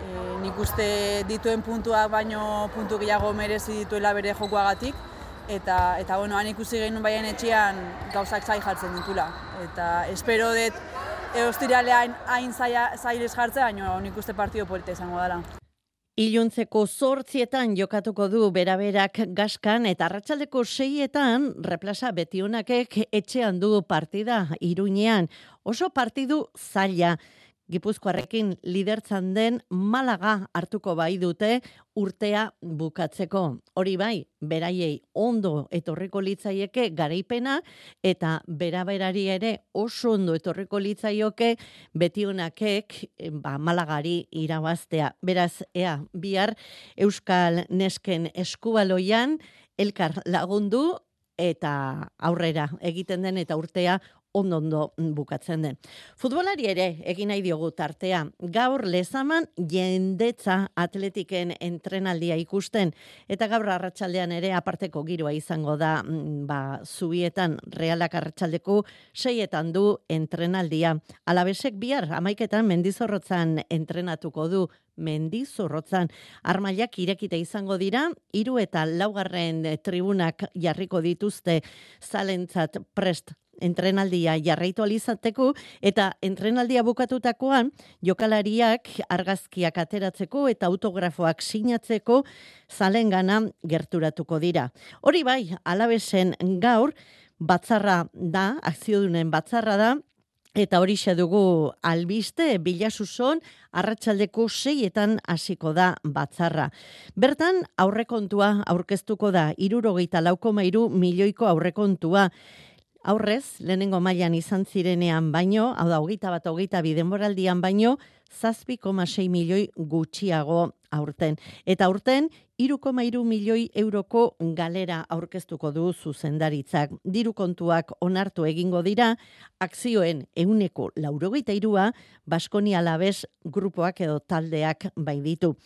e, 0.00 0.06
nik 0.42 0.58
uste 0.58 1.24
dituen 1.28 1.62
puntuak 1.62 2.10
baino 2.10 2.68
puntu 2.74 2.98
gehiago 2.98 3.32
merezi 3.32 3.84
dituela 3.84 4.12
bere 4.12 4.34
jokoagatik 4.34 4.94
eta 5.48 5.98
eta 6.00 6.18
bueno, 6.18 6.36
han 6.38 6.46
ikusi 6.48 6.78
genuen 6.80 7.02
baien 7.02 7.24
etxean 7.28 7.80
gauzak 8.12 8.46
zai 8.46 8.60
jartzen 8.60 8.94
ditula 8.96 9.28
eta 9.64 10.06
espero 10.12 10.52
dut 10.54 10.80
eostiralean 11.34 12.14
hain 12.30 12.52
zailez 12.54 13.34
jartzea, 13.34 13.66
baina 13.66 13.98
nik 14.00 14.16
uste 14.16 14.34
partido 14.34 14.66
polita 14.66 14.92
izango 14.94 15.20
dela. 15.20 15.42
Iluntzeko 16.14 16.84
zortzietan 16.86 17.72
jokatuko 17.74 18.28
du 18.30 18.44
beraberak 18.54 19.18
gaskan 19.34 19.88
eta 19.90 20.06
arratsaldeko 20.06 20.62
seietan 20.62 21.48
replasa 21.66 22.12
betionakek 22.14 23.00
etxean 23.10 23.58
du 23.58 23.82
partida 23.82 24.44
iruñean. 24.60 25.26
Oso 25.64 25.90
partidu 25.90 26.44
zaila. 26.54 27.16
Gipuzkoarrekin 27.72 28.58
lidertzan 28.62 29.32
den 29.32 29.62
Malaga 29.70 30.50
hartuko 30.52 30.92
bai 30.98 31.16
dute 31.16 31.62
urtea 31.96 32.50
bukatzeko. 32.60 33.42
Hori 33.80 33.94
bai, 33.96 34.26
beraiei 34.44 35.00
ondo 35.14 35.68
etorriko 35.72 36.20
litzaieke 36.20 36.90
garaipena 36.92 37.60
eta 38.04 38.34
beraberari 38.46 39.24
ere 39.32 39.54
oso 39.72 40.12
ondo 40.18 40.34
etorriko 40.36 40.78
litzaioke 40.78 41.54
betionakek 41.94 42.98
ba, 43.40 43.56
Malagari 43.56 44.26
irabaztea. 44.30 45.14
Beraz, 45.22 45.62
ea, 45.72 45.96
bihar 46.12 46.52
Euskal 46.96 47.64
Nesken 47.70 48.28
eskubaloian 48.34 49.38
elkar 49.78 50.20
lagundu 50.26 50.98
eta 51.40 52.10
aurrera 52.18 52.68
egiten 52.80 53.24
den 53.24 53.40
eta 53.40 53.56
urtea 53.56 53.98
ondo 54.34 54.58
ondo 54.58 54.92
bukatzen 54.96 55.62
den. 55.62 55.78
Futbolari 56.18 56.66
ere 56.70 56.86
egin 57.06 57.30
nahi 57.30 57.42
diogu 57.42 57.70
tartea. 57.76 58.24
Gaur 58.54 58.84
lezaman 58.86 59.46
jendetza 59.56 60.56
atletiken 60.74 61.54
entrenaldia 61.60 62.36
ikusten 62.40 62.92
eta 63.28 63.48
gaur 63.48 63.68
arratsaldean 63.76 64.34
ere 64.34 64.52
aparteko 64.52 65.04
giroa 65.06 65.32
izango 65.32 65.76
da 65.80 66.02
mm, 66.02 66.46
ba 66.50 66.80
zubietan 66.84 67.58
realak 67.78 68.14
arratsaldeko 68.14 68.82
seietan 69.14 69.72
du 69.72 69.86
entrenaldia. 70.08 70.96
Alabesek 71.26 71.78
bihar 71.78 72.10
amaiketan 72.18 72.66
mendizorrotzan 72.66 73.60
entrenatuko 73.70 74.48
du 74.48 74.66
mendizorrotzan. 74.96 76.10
Armailak 76.42 76.98
irekita 77.02 77.38
izango 77.38 77.78
dira, 77.78 78.08
hiru 78.32 78.58
eta 78.62 78.84
laugarren 78.86 79.64
tribunak 79.82 80.46
jarriko 80.54 81.02
dituzte 81.04 81.60
zalentzat 82.02 82.78
prest 82.94 83.34
entrenaldia 83.60 84.36
jarraitu 84.42 84.82
alizateko 84.82 85.52
eta 85.82 86.12
entrenaldia 86.22 86.82
bukatutakoan 86.82 87.72
jokalariak 88.02 88.88
argazkiak 89.08 89.78
ateratzeko 89.78 90.48
eta 90.48 90.66
autografoak 90.66 91.42
sinatzeko 91.42 92.24
zalengana 92.70 93.42
gerturatuko 93.66 94.38
dira. 94.38 94.70
Hori 95.02 95.22
bai, 95.22 95.42
alabesen 95.64 96.34
gaur, 96.60 96.94
batzarra 97.38 98.04
da, 98.14 98.58
akziodunen 98.62 99.30
batzarra 99.30 99.76
da, 99.76 99.94
Eta 100.54 100.78
hori 100.78 100.94
dugu 101.18 101.72
albiste, 101.82 102.58
bilasuson, 102.62 103.40
arratsaldeko 103.72 104.46
seietan 104.48 105.18
hasiko 105.26 105.72
da 105.74 105.96
batzarra. 106.04 106.68
Bertan, 107.16 107.64
aurrekontua 107.76 108.62
aurkeztuko 108.64 109.32
da, 109.32 109.52
irurogeita 109.58 110.20
lauko 110.20 110.52
mairu 110.52 110.88
milioiko 110.88 111.46
aurrekontua. 111.46 112.30
Aurrez, 113.04 113.60
lehenengo 113.60 113.98
mailan 114.00 114.32
izan 114.32 114.62
zirenean 114.64 115.26
baino, 115.32 115.74
hau 115.76 115.90
da, 115.90 115.98
hogeita 116.00 116.30
bat, 116.32 116.46
hogeita 116.48 116.80
bidenboraldian 116.80 117.60
baino, 117.60 117.98
zazpi 118.32 118.78
milioi 119.28 119.68
gutxiago 119.76 120.72
aurten. 120.90 121.36
Eta 121.66 121.84
aurten, 121.84 122.30
iruko 122.56 122.94
mairu 122.94 123.22
milioi 123.22 123.68
euroko 123.74 124.36
galera 124.54 125.04
aurkeztuko 125.10 125.70
du 125.70 125.92
zuzendaritzak. 125.92 126.92
Diru 127.04 127.34
kontuak 127.34 127.92
onartu 128.00 128.46
egingo 128.46 128.82
dira, 128.82 129.18
akzioen 129.60 130.26
euneko 130.34 130.90
laurogeita 130.96 131.52
irua, 131.52 131.92
Baskoni 132.24 132.74
Alabez 132.74 133.26
grupoak 133.44 134.00
edo 134.00 134.18
taldeak 134.20 134.92
bai 134.96 135.20
ditu. 135.20 135.56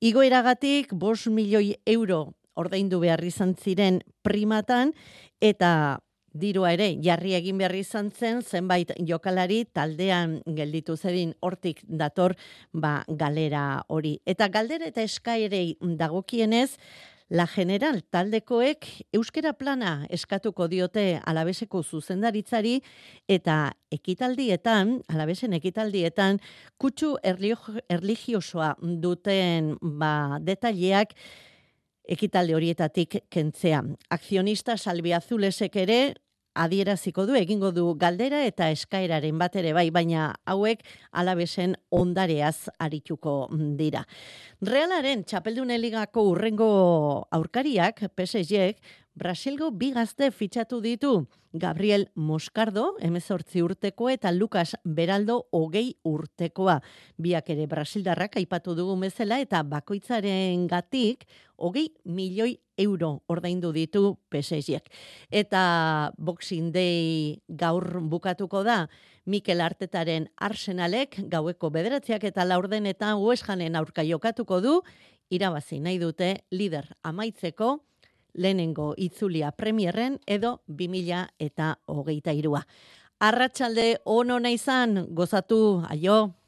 Igoeragatik, 0.00 0.92
bos 0.92 1.28
milioi 1.28 1.76
euro 1.86 2.34
ordaindu 2.54 3.00
behar 3.00 3.24
izan 3.24 3.54
ziren 3.54 4.02
primatan, 4.22 4.92
eta 5.40 6.00
dirua 6.34 6.74
ere 6.74 6.90
jarri 7.02 7.34
egin 7.38 7.58
behar 7.62 7.74
izan 7.78 8.10
zen 8.10 8.42
zenbait 8.42 8.92
jokalari 9.08 9.64
taldean 9.72 10.40
gelditu 10.58 10.96
zedin 10.96 11.34
hortik 11.40 11.80
dator 11.86 12.34
ba 12.72 13.04
galera 13.08 13.84
hori 13.88 14.18
eta 14.26 14.48
galdera 14.48 14.90
eta 14.90 15.02
eskaerei 15.02 15.76
dagokienez 15.80 16.70
La 17.30 17.46
General 17.48 18.02
taldekoek 18.12 18.84
euskera 19.16 19.54
plana 19.56 20.04
eskatuko 20.12 20.66
diote 20.68 21.22
alabeseko 21.24 21.80
zuzendaritzari 21.82 22.74
eta 23.26 23.72
ekitaldietan, 23.90 24.98
alabesen 25.08 25.56
ekitaldietan, 25.56 26.38
kutsu 26.76 27.14
erligiosoa 27.24 28.74
duten 29.00 29.72
ba, 29.80 30.38
detaileak 30.44 31.16
ekitalde 32.04 32.54
horietatik 32.54 33.16
kentzea. 33.32 33.80
Akzionista 34.12 34.76
Salvi 34.76 35.14
Azulesek 35.16 35.76
ere 35.80 35.98
adieraziko 36.54 37.26
du 37.26 37.34
egingo 37.34 37.70
du 37.74 37.86
galdera 37.98 38.44
eta 38.46 38.70
eskaeraren 38.70 39.38
bat 39.38 39.56
ere 39.56 39.72
bai, 39.76 39.88
baina 39.90 40.32
hauek 40.46 40.84
alabesen 41.12 41.76
ondareaz 41.90 42.70
arituko 42.78 43.48
dira. 43.78 44.04
Realaren 44.64 45.24
txapeldun 45.26 45.70
eligako 45.74 46.28
urrengo 46.30 46.68
aurkariak, 47.34 48.06
PSG, 48.14 48.74
Brasilgo 49.14 49.68
bi 49.70 49.92
gazte 49.94 50.32
fitxatu 50.34 50.80
ditu. 50.82 51.28
Gabriel 51.54 52.08
Moscardo, 52.18 52.96
emezortzi 52.98 53.60
urteko, 53.62 54.08
eta 54.10 54.32
Lucas 54.34 54.74
Beraldo, 54.82 55.36
hogei 55.54 55.94
urtekoa. 56.02 56.80
Biak 57.22 57.52
ere 57.54 57.68
Brasildarrak 57.70 58.40
aipatu 58.40 58.74
dugu 58.74 58.96
mezela, 58.98 59.38
eta 59.38 59.62
bakoitzaren 59.62 60.66
gatik, 60.66 61.22
hogei 61.54 61.92
milioi 62.02 62.56
euro 62.76 63.22
ordaindu 63.30 63.70
ditu 63.70 64.16
PSG-ek. 64.34 64.90
Eta 65.30 66.10
Boxing 66.18 66.74
Day 66.74 67.38
gaur 67.46 68.00
bukatuko 68.02 68.64
da, 68.66 68.88
Mikel 69.30 69.62
Artetaren 69.62 70.26
Arsenalek, 70.34 71.20
gaueko 71.30 71.70
bederatziak 71.70 72.26
eta 72.34 72.42
laurden 72.42 72.90
eta 72.90 73.14
Uesjanen 73.14 73.78
aurka 73.78 74.02
jokatuko 74.02 74.58
du, 74.60 74.80
irabazi 75.30 75.78
nahi 75.78 76.02
dute, 76.02 76.40
lider 76.50 76.96
amaitzeko, 77.06 77.76
lehenengo 78.34 78.94
itzulia 78.96 79.52
premierren 79.52 80.18
edo 80.26 80.60
2000 80.68 81.26
eta 81.38 81.78
hogeita 81.86 82.32
irua. 82.32 82.62
Arratxalde 83.20 83.98
ono 84.04 84.38
izan, 84.48 85.06
gozatu, 85.10 85.82
aio! 85.88 86.43